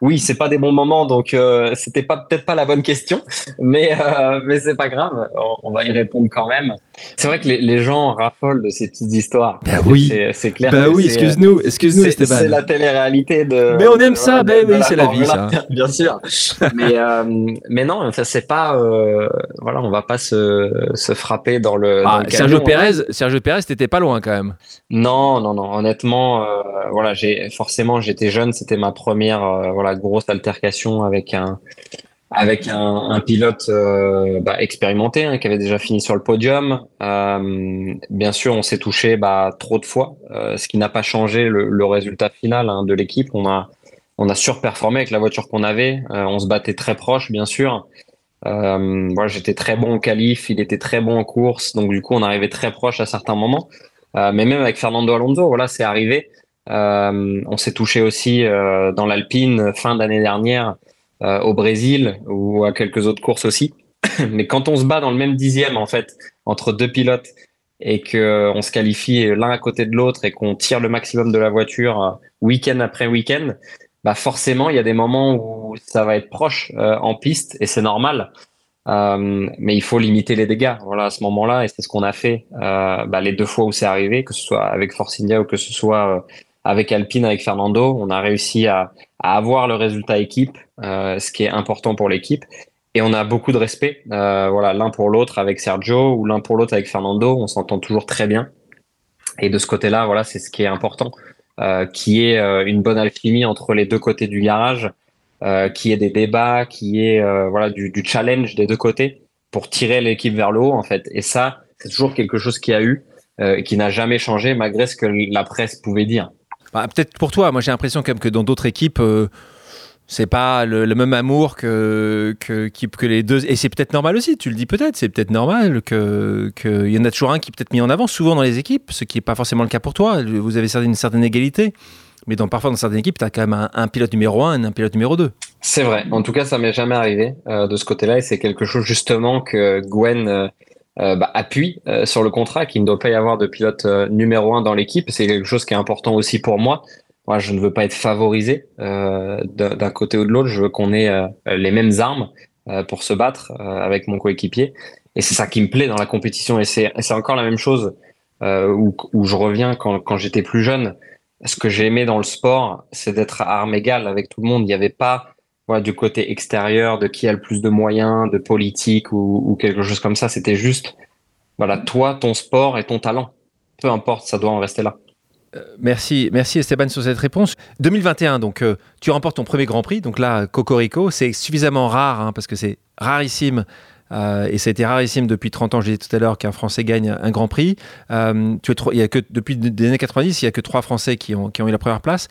oui, 0.02 0.18
c'est 0.18 0.34
pas 0.34 0.48
des 0.48 0.58
bons 0.58 0.72
moments, 0.72 1.06
donc 1.06 1.32
euh, 1.32 1.70
c'était 1.76 2.02
pas 2.02 2.16
peut-être 2.16 2.44
pas 2.44 2.56
la 2.56 2.64
bonne 2.64 2.82
question, 2.82 3.22
mais 3.60 3.92
euh, 3.92 4.40
mais 4.44 4.58
c'est 4.58 4.74
pas 4.74 4.88
grave, 4.88 5.28
on, 5.62 5.70
va 5.70 5.84
y 5.84 5.92
répondre 5.92 6.26
quand 6.28 6.48
même. 6.48 6.74
C'est 7.16 7.28
vrai 7.28 7.40
que 7.40 7.49
les, 7.49 7.59
les, 7.59 7.78
gens 7.78 8.14
raffolent 8.14 8.62
de 8.62 8.68
ces 8.68 8.88
petites 8.88 9.12
histoires. 9.12 9.61
Bah 9.64 9.78
oui, 9.86 10.12
c'est 10.32 10.53
clair. 10.53 10.70
Bah 10.70 10.88
oui, 10.88 11.07
excuse-nous, 11.07 11.61
excuse-nous, 11.61 12.05
Esteban. 12.05 12.36
C'est 12.38 12.49
la 12.49 12.62
télé-réalité 12.62 13.45
de. 13.45 13.76
Mais 13.78 13.88
on 13.88 13.99
aime 13.99 14.16
ça, 14.16 14.43
ben 14.43 14.64
oui, 14.68 14.76
c'est 14.82 14.97
la 14.97 15.07
vie, 15.07 15.24
ça. 15.24 15.49
Bien 15.70 15.88
sûr. 15.88 16.20
mais 16.74 16.99
euh, 16.99 17.24
mais 17.68 17.84
non, 17.84 18.11
ça 18.12 18.24
c'est 18.24 18.47
pas, 18.47 18.76
euh, 18.76 19.28
voilà, 19.61 19.80
on 19.80 19.90
va 19.90 20.03
pas 20.03 20.18
se, 20.18 20.90
se 20.95 21.14
frapper 21.14 21.61
dans 21.61 21.76
le. 21.76 22.03
Ah, 22.07 22.22
Sergio 22.28 22.61
Pérez, 22.61 23.05
Sergio 23.11 23.40
Pérez, 23.40 23.62
t'étais 23.62 23.88
pas 23.88 24.01
loin 24.01 24.20
quand 24.20 24.30
même. 24.30 24.55
Non, 24.90 25.40
non, 25.40 25.55
non. 25.55 25.72
Honnêtement, 25.72 26.43
euh, 26.43 26.47
voilà, 26.90 27.14
j'ai 27.14 27.49
forcément 27.51 28.01
j'étais 28.01 28.30
jeune, 28.30 28.53
c'était 28.53 28.76
ma 28.76 28.93
première, 28.93 29.72
voilà 29.72 29.95
grosse 29.95 30.28
altercation 30.28 31.05
avec 31.05 31.34
un 31.34 31.59
avec 32.35 32.68
un, 32.68 33.20
pilote 33.20 33.66
euh, 33.68 34.41
bah, 34.41 34.61
expérimenté 34.61 35.24
hein, 35.24 35.39
qui 35.39 35.47
avait 35.47 35.59
déjà 35.59 35.78
fini 35.78 36.01
sur 36.01 36.14
le 36.14 36.22
podium. 36.22 36.87
Euh, 37.03 37.95
bien 38.11 38.33
sûr, 38.33 38.55
on 38.55 38.62
s'est 38.62 38.78
touché 38.78 39.16
bah, 39.16 39.51
trop 39.59 39.78
de 39.78 39.85
fois, 39.85 40.16
euh, 40.30 40.57
ce 40.57 40.68
qui 40.68 40.78
n'a 40.78 40.89
pas 40.89 41.03
changé 41.03 41.49
le, 41.49 41.85
résultat 41.85 42.30
final 42.30 42.68
hein, 42.68 42.85
de 42.85 42.95
l'équipe. 42.95 43.28
On 43.35 43.49
a 43.49 43.68
on 44.18 44.28
a 44.28 44.35
surperformé 44.35 45.01
avec 45.01 45.11
la 45.11 45.18
voiture 45.18 45.49
qu'on 45.49 45.62
avait. 45.62 46.03
on 46.11 46.39
se 46.39 46.47
battait 46.47 46.74
très 46.74 46.95
proche, 46.95 47.33
bien 47.33 47.47
sûr. 47.47 47.87
moi, 48.45 49.26
j'étais 49.26 49.55
très 49.55 49.74
bon 49.74 49.95
en 49.95 49.99
qualif, 49.99 50.51
il 50.51 50.61
était 50.61 50.78
très 50.78 51.01
bon 51.01 51.18
en 51.18 51.24
course, 51.24 51.74
donc 51.74 51.91
du 51.91 52.03
coup, 52.03 52.14
on 52.14 52.22
arrivait 52.22 52.51
très 52.51 52.70
proche 52.70 53.01
à 53.01 53.07
certains 53.07 53.35
moments. 53.35 53.68
mais 54.14 54.45
même 54.45 54.61
avec 54.61 54.76
Fernando 54.76 55.12
Alonso, 55.14 55.49
voilà, 55.49 55.66
c'est 55.66 55.83
arrivé. 55.83 56.28
Euh, 56.70 57.43
on 57.47 57.57
s'est 57.57 57.72
touché 57.72 58.03
aussi 58.03 58.45
euh, 58.45 58.93
dans 58.93 59.07
l'Alpine 59.07 59.72
fin 59.74 59.97
d'année 59.97 60.20
dernière 60.20 60.76
euh, 61.22 61.40
au 61.40 61.54
Brésil 61.54 62.20
ou 62.26 62.64
à 62.64 62.72
quelques 62.72 63.06
autres 63.06 63.22
courses 63.22 63.44
aussi. 63.44 63.74
Mais 64.30 64.46
quand 64.46 64.68
on 64.68 64.76
se 64.76 64.84
bat 64.84 65.00
dans 65.00 65.10
le 65.10 65.16
même 65.16 65.36
dixième 65.36 65.76
en 65.76 65.86
fait 65.86 66.16
entre 66.46 66.72
deux 66.72 66.90
pilotes 66.90 67.28
et 67.80 68.00
que 68.00 68.52
on 68.54 68.62
se 68.62 68.70
qualifie 68.70 69.26
l'un 69.26 69.50
à 69.50 69.58
côté 69.58 69.86
de 69.86 69.94
l'autre 69.96 70.24
et 70.24 70.30
qu'on 70.30 70.54
tire 70.54 70.80
le 70.80 70.88
maximum 70.88 71.32
de 71.32 71.38
la 71.38 71.50
voiture 71.50 72.20
week-end 72.40 72.78
après 72.80 73.06
week-end, 73.06 73.54
bah 74.04 74.14
forcément 74.14 74.70
il 74.70 74.76
y 74.76 74.78
a 74.78 74.84
des 74.84 74.92
moments 74.92 75.34
où 75.34 75.76
ça 75.84 76.04
va 76.04 76.16
être 76.16 76.30
proche 76.30 76.72
en 76.76 77.16
piste 77.16 77.56
et 77.60 77.66
c'est 77.66 77.82
normal. 77.82 78.30
Euh, 78.88 79.48
mais 79.58 79.76
il 79.76 79.80
faut 79.82 79.98
limiter 79.98 80.34
les 80.34 80.46
dégâts. 80.46 80.74
Voilà, 80.84 81.06
à 81.06 81.10
ce 81.10 81.22
moment-là, 81.24 81.64
et 81.64 81.68
c'est 81.68 81.82
ce 81.82 81.88
qu'on 81.88 82.02
a 82.02 82.12
fait 82.12 82.46
euh, 82.60 83.06
bah, 83.06 83.20
les 83.20 83.32
deux 83.32 83.46
fois 83.46 83.64
où 83.64 83.72
c'est 83.72 83.86
arrivé, 83.86 84.24
que 84.24 84.34
ce 84.34 84.42
soit 84.42 84.64
avec 84.64 84.92
Force 84.92 85.20
India 85.20 85.40
ou 85.40 85.44
que 85.44 85.56
ce 85.56 85.72
soit 85.72 86.26
avec 86.64 86.92
Alpine, 86.92 87.24
avec 87.24 87.42
Fernando, 87.42 87.96
on 87.98 88.10
a 88.10 88.20
réussi 88.20 88.66
à, 88.66 88.92
avoir 89.22 89.68
le 89.68 89.74
résultat 89.74 90.18
équipe, 90.18 90.58
euh, 90.82 91.18
ce 91.18 91.30
qui 91.30 91.44
est 91.44 91.48
important 91.48 91.94
pour 91.94 92.08
l'équipe. 92.08 92.44
Et 92.94 93.00
on 93.00 93.12
a 93.12 93.24
beaucoup 93.24 93.52
de 93.52 93.56
respect, 93.56 94.02
euh, 94.12 94.50
voilà, 94.50 94.74
l'un 94.74 94.90
pour 94.90 95.08
l'autre 95.08 95.38
avec 95.38 95.60
Sergio 95.60 96.14
ou 96.14 96.26
l'un 96.26 96.40
pour 96.40 96.56
l'autre 96.56 96.74
avec 96.74 96.88
Fernando. 96.88 97.36
On 97.38 97.46
s'entend 97.46 97.78
toujours 97.78 98.04
très 98.04 98.26
bien. 98.26 98.50
Et 99.38 99.48
de 99.48 99.56
ce 99.58 99.66
côté-là, 99.66 100.04
voilà, 100.04 100.24
c'est 100.24 100.38
ce 100.38 100.50
qui 100.50 100.62
est 100.62 100.66
important, 100.66 101.10
euh, 101.58 101.86
qui 101.86 102.22
est 102.24 102.38
une 102.66 102.82
bonne 102.82 102.98
alchimie 102.98 103.46
entre 103.46 103.72
les 103.72 103.86
deux 103.86 103.98
côtés 103.98 104.26
du 104.26 104.40
garage, 104.40 104.90
qui 105.74 105.90
est 105.90 105.96
des 105.96 106.10
débats, 106.10 106.66
qui 106.66 107.04
est 107.04 107.20
voilà 107.48 107.70
du, 107.70 107.90
du, 107.90 108.04
challenge 108.04 108.54
des 108.54 108.66
deux 108.66 108.76
côtés 108.76 109.22
pour 109.50 109.68
tirer 109.68 110.00
l'équipe 110.00 110.34
vers 110.34 110.52
le 110.52 110.60
haut 110.60 110.72
en 110.72 110.84
fait. 110.84 111.08
Et 111.10 111.22
ça, 111.22 111.62
c'est 111.78 111.88
toujours 111.88 112.14
quelque 112.14 112.38
chose 112.38 112.60
qui 112.60 112.72
a 112.72 112.80
eu, 112.80 113.04
qui 113.64 113.76
n'a 113.76 113.90
jamais 113.90 114.18
changé 114.18 114.54
malgré 114.54 114.86
ce 114.86 114.94
que 114.94 115.06
la 115.06 115.42
presse 115.42 115.76
pouvait 115.76 116.04
dire. 116.04 116.30
Bah, 116.72 116.86
peut-être 116.88 117.18
pour 117.18 117.30
toi, 117.30 117.52
moi 117.52 117.60
j'ai 117.60 117.70
l'impression 117.70 118.02
quand 118.02 118.12
même 118.12 118.18
que 118.18 118.28
dans 118.28 118.44
d'autres 118.44 118.66
équipes, 118.66 119.00
euh, 119.00 119.28
c'est 120.06 120.26
pas 120.26 120.64
le, 120.66 120.86
même 120.94 121.12
amour 121.12 121.56
que, 121.56 122.36
que, 122.38 123.06
les 123.06 123.22
deux. 123.22 123.44
Et 123.46 123.56
c'est 123.56 123.68
peut-être 123.68 123.92
normal 123.92 124.16
aussi, 124.16 124.36
tu 124.36 124.50
le 124.50 124.56
dis 124.56 124.66
peut-être, 124.66 124.96
c'est 124.96 125.08
peut-être 125.08 125.30
normal 125.30 125.82
qu'il 125.82 126.90
y 126.90 126.98
en 126.98 127.04
a 127.04 127.10
toujours 127.10 127.32
un 127.32 127.38
qui 127.38 127.50
est 127.50 127.54
peut-être 127.56 127.72
mis 127.72 127.80
en 127.80 127.90
avant, 127.90 128.06
souvent 128.06 128.34
dans 128.34 128.42
les 128.42 128.58
équipes, 128.58 128.90
ce 128.92 129.04
qui 129.04 129.18
n'est 129.18 129.22
pas 129.22 129.34
forcément 129.34 129.62
le 129.62 129.68
cas 129.68 129.80
pour 129.80 129.94
toi. 129.94 130.22
Vous 130.22 130.56
avez 130.56 130.68
une 130.84 130.94
certaine 130.94 131.24
égalité. 131.24 131.72
Mais 132.26 132.36
dans, 132.36 132.48
parfois, 132.48 132.70
dans 132.70 132.76
certaines 132.76 133.00
équipes, 133.00 133.18
tu 133.18 133.24
as 133.24 133.30
quand 133.30 133.46
même 133.46 133.68
un, 133.72 133.88
pilote 133.88 134.12
numéro 134.12 134.44
1 134.44 134.62
et 134.62 134.66
un 134.66 134.72
pilote 134.72 134.94
numéro 134.94 135.16
2. 135.16 135.32
C'est 135.60 135.82
vrai. 135.82 136.04
En 136.10 136.22
tout 136.22 136.32
cas, 136.32 136.44
ça 136.44 136.58
m'est 136.58 136.72
jamais 136.72 136.94
arrivé 136.94 137.34
euh, 137.48 137.66
de 137.66 137.76
ce 137.76 137.84
côté-là. 137.84 138.18
Et 138.18 138.20
c'est 138.20 138.38
quelque 138.38 138.64
chose, 138.64 138.84
justement, 138.84 139.40
que 139.40 139.80
Gwen 139.80 140.28
euh, 140.28 140.48
euh, 141.01 141.16
bah, 141.16 141.30
appuie 141.32 141.80
euh, 141.88 142.05
sur 142.05 142.22
le 142.22 142.28
contrat, 142.28 142.66
qu'il 142.66 142.82
ne 142.82 142.86
doit 142.86 142.99
pas 142.99 143.09
y 143.09 143.14
avoir 143.14 143.38
de 143.38 143.47
pilote 143.47 143.86
euh, 143.86 144.09
numéro 144.11 144.55
un 144.55 144.61
dans 144.61 144.74
l'équipe. 144.74 145.11
C'est 145.11 145.26
quelque 145.26 145.47
chose 145.47 145.64
qui 145.64 145.72
est 145.72 145.76
important 145.76 146.14
aussi 146.14 146.38
pour 146.38 146.59
moi. 146.59 146.82
Moi, 147.26 147.38
je 147.38 147.55
ne 147.55 147.61
veux 147.61 147.72
pas 147.72 147.84
être 147.84 147.95
favorisé 147.95 148.66
d'un 148.78 149.90
côté 149.95 150.18
ou 150.18 150.24
de 150.24 150.30
l'autre. 150.30 150.49
Je 150.49 150.62
veux 150.62 150.68
qu'on 150.68 150.93
ait 150.93 151.09
les 151.47 151.70
mêmes 151.70 151.93
armes 152.01 152.30
pour 152.88 153.05
se 153.05 153.14
battre 153.14 153.53
avec 153.61 154.09
mon 154.09 154.18
coéquipier. 154.18 154.74
Et 155.14 155.22
c'est 155.22 155.34
ça 155.34 155.47
qui 155.47 155.61
me 155.61 155.68
plaît 155.68 155.86
dans 155.86 155.95
la 155.95 156.07
compétition. 156.07 156.59
Et 156.59 156.64
c'est 156.64 156.90
encore 157.12 157.36
la 157.36 157.45
même 157.45 157.59
chose 157.59 157.95
où, 158.43 158.97
où, 159.12 159.24
je 159.24 159.36
reviens 159.36 159.76
quand, 159.76 160.01
quand 160.01 160.16
j'étais 160.16 160.43
plus 160.43 160.64
jeune. 160.64 160.97
Ce 161.45 161.55
que 161.55 161.68
j'ai 161.68 161.86
aimé 161.86 162.07
dans 162.07 162.16
le 162.16 162.24
sport, 162.24 162.86
c'est 162.90 163.12
d'être 163.12 163.40
à 163.40 163.61
armes 163.61 163.76
égales 163.76 164.09
avec 164.09 164.28
tout 164.28 164.40
le 164.40 164.49
monde. 164.49 164.62
Il 164.62 164.66
n'y 164.66 164.74
avait 164.74 164.88
pas 164.88 165.32
du 165.80 165.94
côté 165.94 166.30
extérieur, 166.30 166.98
de 166.98 167.06
qui 167.06 167.28
a 167.28 167.32
le 167.32 167.40
plus 167.40 167.62
de 167.62 167.68
moyens, 167.68 168.30
de 168.30 168.38
politique 168.38 169.12
ou, 169.12 169.56
quelque 169.58 169.82
chose 169.82 170.00
comme 170.00 170.16
ça. 170.16 170.28
C'était 170.28 170.54
juste, 170.54 170.96
voilà, 171.58 171.78
toi, 171.78 172.14
ton 172.14 172.34
sport 172.34 172.78
et 172.78 172.84
ton 172.84 172.98
talent. 172.98 173.30
Peu 173.80 173.90
importe, 173.90 174.26
ça 174.26 174.38
doit 174.38 174.50
en 174.50 174.58
rester 174.58 174.82
là. 174.82 174.96
Euh, 175.54 175.60
merci, 175.78 176.30
merci 176.32 176.58
Esteban 176.58 176.88
sur 176.88 177.02
cette 177.02 177.18
réponse. 177.18 177.54
2021, 177.80 178.38
donc 178.38 178.62
euh, 178.62 178.76
tu 179.00 179.10
remportes 179.10 179.36
ton 179.36 179.44
premier 179.44 179.66
Grand 179.66 179.82
Prix, 179.82 180.00
donc 180.00 180.18
là 180.18 180.46
Cocorico, 180.46 181.10
c'est 181.10 181.32
suffisamment 181.32 181.88
rare 181.88 182.20
hein, 182.20 182.32
parce 182.32 182.46
que 182.46 182.56
c'est 182.56 182.78
rarissime 182.96 183.66
euh, 184.12 184.48
et 184.50 184.56
ça 184.56 184.68
a 184.68 184.72
été 184.72 184.86
rarissime 184.86 185.26
depuis 185.26 185.50
30 185.50 185.74
ans. 185.74 185.80
Je 185.82 185.86
disais 185.86 185.98
tout 185.98 186.14
à 186.14 186.18
l'heure 186.18 186.38
qu'un 186.38 186.52
Français 186.52 186.84
gagne 186.84 187.10
un 187.10 187.30
Grand 187.30 187.48
Prix. 187.48 187.76
tu 188.62 188.72
il 188.92 189.02
a 189.02 189.08
que 189.08 189.18
depuis 189.30 189.56
les 189.56 189.88
années 189.88 189.98
90, 189.98 190.40
il 190.40 190.44
y 190.46 190.48
a 190.48 190.52
que 190.52 190.60
trois 190.62 190.80
Français 190.80 191.16
qui 191.16 191.34
ont 191.34 191.50
eu 191.58 191.70
la 191.70 191.78
première 191.78 192.00
place. 192.00 192.28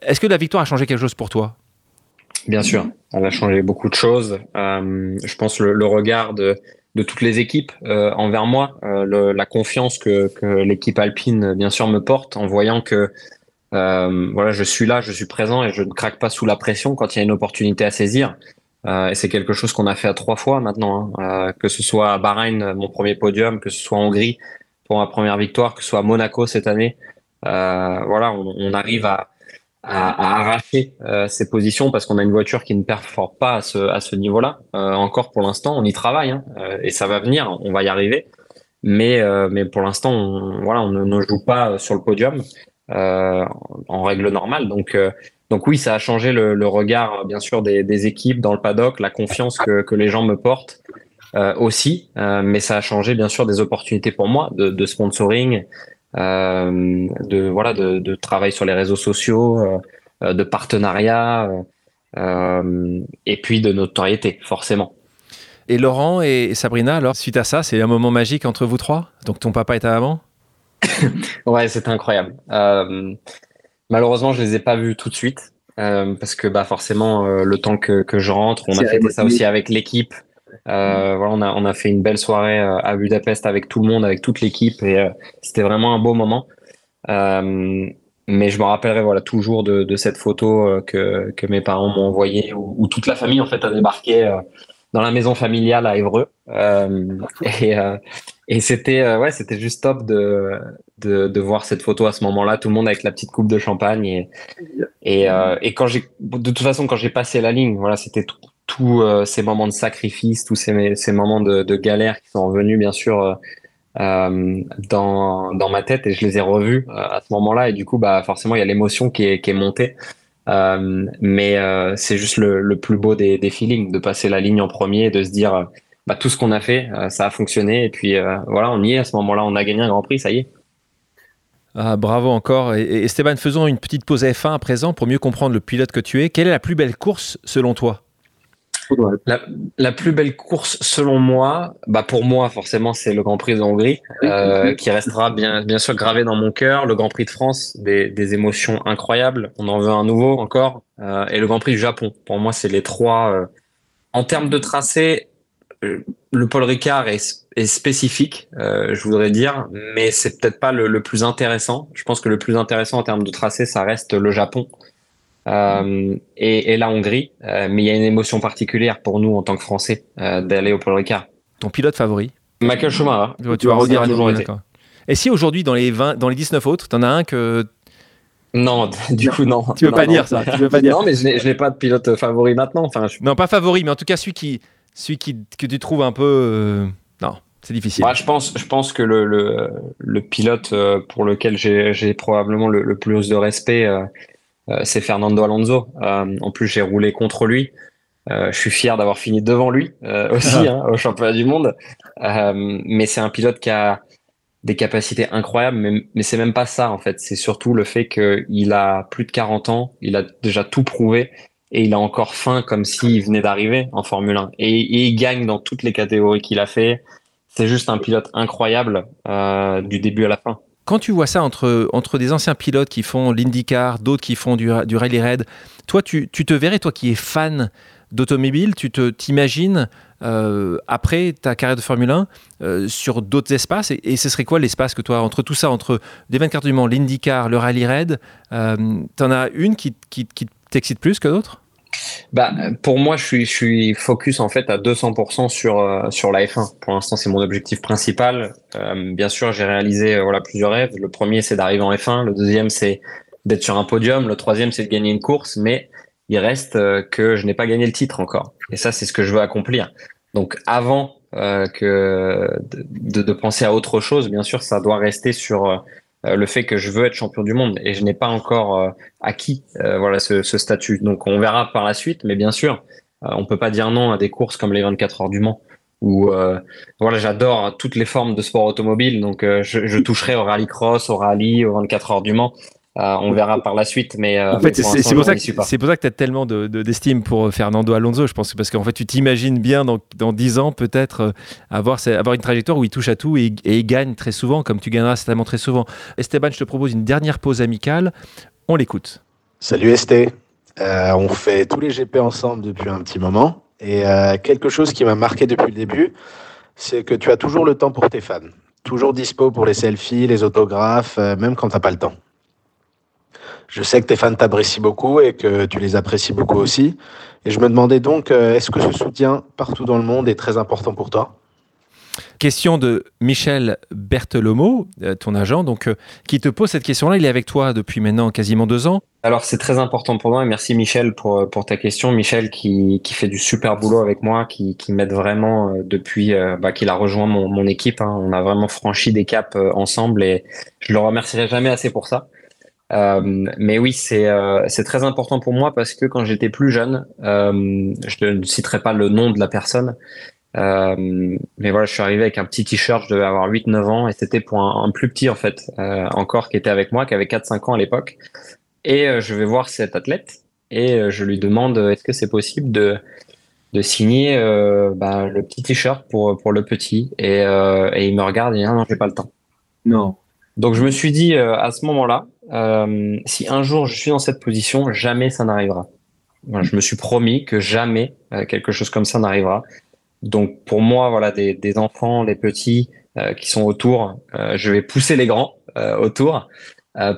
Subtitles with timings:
[0.00, 1.56] Est-ce que la victoire a changé quelque chose pour toi?
[2.48, 4.40] Bien sûr, elle a changé beaucoup de choses.
[4.56, 6.56] Euh, je pense le, le regard de,
[6.94, 12.00] de toutes les équipes envers moi, la confiance que, que l'équipe alpine bien sûr me
[12.00, 13.12] porte en voyant que
[13.70, 16.94] voilà, je suis là, je suis présent et je ne craque pas sous la pression
[16.94, 18.36] quand il y a une opportunité à saisir.
[18.86, 21.22] Euh, et c'est quelque chose qu'on a fait à trois fois maintenant, hein.
[21.48, 24.38] euh, que ce soit à Bahreïn, mon premier podium, que ce soit en Hongrie
[24.84, 26.96] pour ma première victoire, que ce soit à Monaco cette année.
[27.46, 29.28] Euh, voilà, on, on, arrive à,
[29.82, 33.56] à, à arracher euh, ces positions parce qu'on a une voiture qui ne performe pas
[33.56, 34.60] à ce, à ce niveau-là.
[34.74, 36.44] Euh, encore pour l'instant, on y travaille hein,
[36.82, 38.28] et ça va venir, on va y arriver.
[38.84, 42.42] Mais, mais pour l'instant, on, voilà, on ne, ne, joue pas sur le podium
[42.88, 44.68] en règle normale.
[44.68, 44.96] Donc
[45.52, 49.10] donc oui, ça a changé le, regard, bien sûr, des, équipes dans le paddock, la
[49.10, 50.82] confiance que, les gens me portent
[51.34, 55.56] euh, aussi, euh, mais ça a changé, bien sûr, des opportunités pour moi de, sponsoring,
[55.58, 55.66] euh,
[56.14, 59.80] de voilà, de, travail sur les réseaux sociaux,
[60.20, 61.50] de partenariat,
[62.16, 64.94] et puis de notoriété, forcément.
[65.68, 69.10] Et Laurent et Sabrina, alors suite à ça, c'est un moment magique entre vous trois?
[69.26, 70.20] Donc ton papa et ta maman.
[71.46, 72.34] ouais, c'est incroyable.
[73.92, 77.44] Malheureusement, je les ai pas vus tout de suite euh, parce que bah forcément euh,
[77.44, 80.14] le temps que, que je rentre, on a fait ça aussi avec l'équipe.
[80.68, 83.82] Euh, voilà, on a on a fait une belle soirée euh, à Budapest avec tout
[83.82, 85.10] le monde, avec toute l'équipe et euh,
[85.42, 86.46] c'était vraiment un beau moment.
[87.08, 92.06] mais je me rappellerai voilà toujours de, de cette photo que que mes parents m'ont
[92.06, 94.38] envoyée où, où, toute la famille en fait a débarqué
[94.92, 96.28] dans la maison familiale à Évreux.
[97.60, 97.74] et,
[98.48, 100.52] et c'était ouais, c'était juste top de,
[100.98, 103.48] de, de voir cette photo à ce moment-là, tout le monde avec la petite coupe
[103.48, 104.30] de champagne et
[105.02, 108.24] et, euh, et quand j'ai de toute façon quand j'ai passé la ligne, voilà, c'était
[108.76, 110.72] tous euh, ces moments de sacrifice, tous ces,
[111.12, 113.34] moments de, galère qui sont revenus bien sûr euh,
[114.00, 117.98] euh dans ma tête et je les ai revus à ce moment-là et du coup
[117.98, 119.96] bah forcément il y a l'émotion qui est montée.
[120.46, 121.56] mais
[121.96, 125.30] c'est juste le, plus beau des, feelings de passer la ligne en premier, de se
[125.30, 125.68] dire
[126.06, 127.84] bah, tout ce qu'on a fait, ça a fonctionné.
[127.84, 128.16] Et puis
[128.46, 130.38] voilà, on y est à ce moment-là, on a gagné un Grand Prix, ça y
[130.38, 130.48] est.
[131.74, 132.74] Ah, bravo encore.
[132.74, 136.00] Et, Esteban, faisons une petite pause F1 à présent pour mieux comprendre le pilote que
[136.00, 136.30] tu es.
[136.30, 138.02] Quelle est la plus belle course selon toi?
[139.26, 139.40] La,
[139.78, 143.60] la, plus belle course selon moi, bah pour moi forcément c'est le Grand Prix de
[143.60, 146.86] Hongrie euh, qui restera bien bien sûr gravé dans mon cœur.
[146.86, 149.52] Le Grand Prix de France, des, des émotions incroyables.
[149.58, 150.82] On en veut un nouveau encore.
[151.00, 152.12] Euh, et le Grand Prix du Japon.
[152.26, 153.32] Pour moi c'est les trois.
[153.32, 153.46] Euh,
[154.12, 155.28] en termes de tracé,
[155.84, 160.72] euh, le Paul Ricard est, est spécifique, euh, je voudrais dire, mais c'est peut-être pas
[160.72, 161.88] le, le, plus intéressant.
[161.94, 164.68] Je pense que le plus intéressant en termes de tracé, ça reste le Japon
[165.48, 167.32] euh, et, et, la Hongrie.
[167.44, 170.40] Euh, mais il y a une émotion particulière pour nous en tant que Français euh,
[170.40, 171.26] d'aller au Paul Ricard.
[171.60, 172.30] Ton pilote favori
[172.60, 173.32] Michael Schumacher.
[173.42, 174.44] Tu, tu vas redire toujours été.
[175.08, 177.66] Et si aujourd'hui dans les 20, dans les 19 autres, tu en as un que
[178.54, 179.64] non, du coup, non.
[179.76, 180.92] Tu veux non, pas non, dire ça tu veux pas dire.
[180.92, 182.84] Non, mais je n'ai pas de pilote favori maintenant.
[182.84, 183.18] Enfin, je...
[183.22, 184.60] Non, pas favori, mais en tout cas, celui qui,
[184.94, 186.86] celui qui, que tu trouves un peu.
[187.22, 188.04] Non, c'est difficile.
[188.14, 190.74] Je, pense, je pense que le, le, le pilote
[191.08, 193.88] pour lequel j'ai probablement le, le, plus de respect,
[194.84, 195.88] c'est Fernando Alonso.
[196.02, 197.72] Euh, en plus, j'ai roulé contre lui.
[198.28, 199.92] je suis fier d'avoir fini devant lui
[200.30, 201.74] aussi hein, au championnat du monde.
[202.18, 204.02] mais c'est un pilote qui a
[204.64, 207.20] des capacités incroyables, mais, mais c'est même pas ça en fait.
[207.20, 211.30] C'est surtout le fait qu'il a plus de 40 ans, il a déjà tout prouvé
[211.72, 214.50] et il a encore faim comme s'il venait d'arriver en Formule 1.
[214.58, 217.02] Et, et, il gagne dans toutes les catégories qu'il a fait.
[217.48, 220.60] C'est juste un pilote incroyable euh, du début à la fin.
[220.84, 224.56] Quand tu vois ça entre, entre des anciens pilotes qui font l'IndyCar, d'autres qui font
[224.56, 225.44] du, rally raid,
[225.86, 227.70] toi, tu, tu te verrais, toi qui es fan
[228.10, 229.88] d'automobile, tu te t'imagines
[230.22, 232.26] euh, après ta carrière de Formule 1
[232.62, 236.00] euh, sur d'autres espaces et, ce serait quoi l'espace que toi, entre tout ça, entre
[236.30, 238.20] des 24 du Mans, l'IndyCar, le rallye raid,
[238.52, 241.62] euh, t'en as une qui, qui, qui t'excite plus que d'autres?
[242.32, 246.32] Bah, pour moi, je suis, je suis focus en fait à 200% sur euh, sur
[246.32, 246.78] la F1.
[246.80, 248.54] Pour l'instant, c'est mon objectif principal.
[248.74, 250.92] Euh, bien sûr, j'ai réalisé euh, voilà plusieurs rêves.
[250.96, 252.24] Le premier, c'est d'arriver en F1.
[252.24, 253.00] Le deuxième, c'est
[253.44, 254.28] d'être sur un podium.
[254.28, 255.56] Le troisième, c'est de gagner une course.
[255.56, 255.90] Mais
[256.28, 258.54] il reste euh, que je n'ai pas gagné le titre encore.
[258.70, 259.92] Et ça, c'est ce que je veux accomplir.
[260.34, 265.32] Donc, avant euh, que de, de, penser à autre chose, bien sûr, ça doit rester
[265.32, 265.84] sur
[266.24, 268.90] le fait que je veux être champion du monde et je n'ai pas encore euh,
[269.20, 271.00] acquis euh, voilà ce, statut.
[271.02, 272.84] Donc on verra par la suite, mais bien sûr,
[273.22, 275.60] on peut pas dire non à des courses comme les 24 heures du Mans
[276.00, 276.32] où
[276.98, 279.20] voilà j'adore toutes les formes de sport automobile.
[279.20, 282.52] Donc je, je toucherai au rallye cross, au rallye, aux 24 heures du Mans.
[282.98, 285.40] Euh, on verra par la suite, mais euh, en fait, c'est pour, pour, ça que
[285.40, 288.26] c'est pour ça que tu as tellement d'estime de, pour Fernando Alonso.
[288.26, 291.32] Je pense que parce qu'en fait, tu t'imagines bien dans, dans 10 ans peut-être euh,
[291.70, 294.62] avoir, avoir une trajectoire où il touche à tout et, et, il gagne très souvent,
[294.62, 295.86] comme tu gagneras certainement très souvent.
[296.18, 298.12] Esteban, je te propose une dernière pause amicale.
[298.68, 299.22] On l'écoute.
[299.58, 300.28] Salut Esté.
[300.80, 304.04] Euh, on fait tous les GP ensemble depuis un petit moment et
[304.44, 306.12] quelque chose qui m'a marqué depuis le début,
[306.76, 308.40] c'est que tu as toujours le temps pour tes fans.
[308.84, 312.14] Toujours dispo pour les selfies, les autographes, euh, même quand tu n'as pas le temps.
[313.68, 316.96] Je sais que tes fans t'apprécient beaucoup et que tu les apprécies beaucoup aussi.
[317.44, 320.36] Et je me demandais donc, euh, est-ce que ce soutien partout dans le monde est
[320.36, 321.36] très important pour toi?
[322.38, 325.94] Question de Michel Berthelomo, euh, ton agent, donc, euh,
[326.28, 327.16] qui te pose cette question-là.
[327.16, 329.00] Il est avec toi depuis maintenant quasiment deux ans.
[329.22, 332.12] Alors c'est très important pour moi et merci Michel pour, pour ta question.
[332.12, 336.72] Michel qui, qui fait du super boulot avec moi, qui, qui m'aide vraiment depuis bah,
[336.72, 338.00] qu'il a rejoint mon, mon équipe.
[338.00, 338.18] Hein.
[338.20, 340.44] On a vraiment franchi des caps ensemble et
[340.80, 342.28] je le remercierai jamais assez pour ça.
[342.92, 346.70] Euh, mais oui, c'est euh, c'est très important pour moi parce que quand j'étais plus
[346.70, 349.96] jeune, euh, je ne citerai pas le nom de la personne,
[350.54, 354.12] mais voilà, je suis arrivé avec un petit t-shirt, je devais avoir 8-9 ans et
[354.12, 357.70] c'était pour un, plus petit en fait, encore qui était avec moi, qui avait 4-5
[357.70, 358.18] ans à l'époque.
[358.84, 362.98] Et je vais voir cet athlète et je lui demande est-ce que c'est possible de
[363.72, 364.36] de signer
[364.94, 367.10] bah, le petit t-shirt pour pour le petit?
[367.18, 369.32] Et, et il me regarde et dit ah non j'ai pas le temps.
[369.86, 370.16] Non.
[370.58, 374.18] Donc je me suis dit à ce moment-là, euh, si un jour je suis dans
[374.18, 375.88] cette position, jamais ça n'arrivera.
[376.62, 379.62] Je me suis promis que jamais euh, quelque chose comme ça n'arrivera.
[380.22, 384.20] Donc pour moi, voilà, des, enfants, les petits euh, qui sont autour,
[384.54, 386.48] je vais pousser les grands autour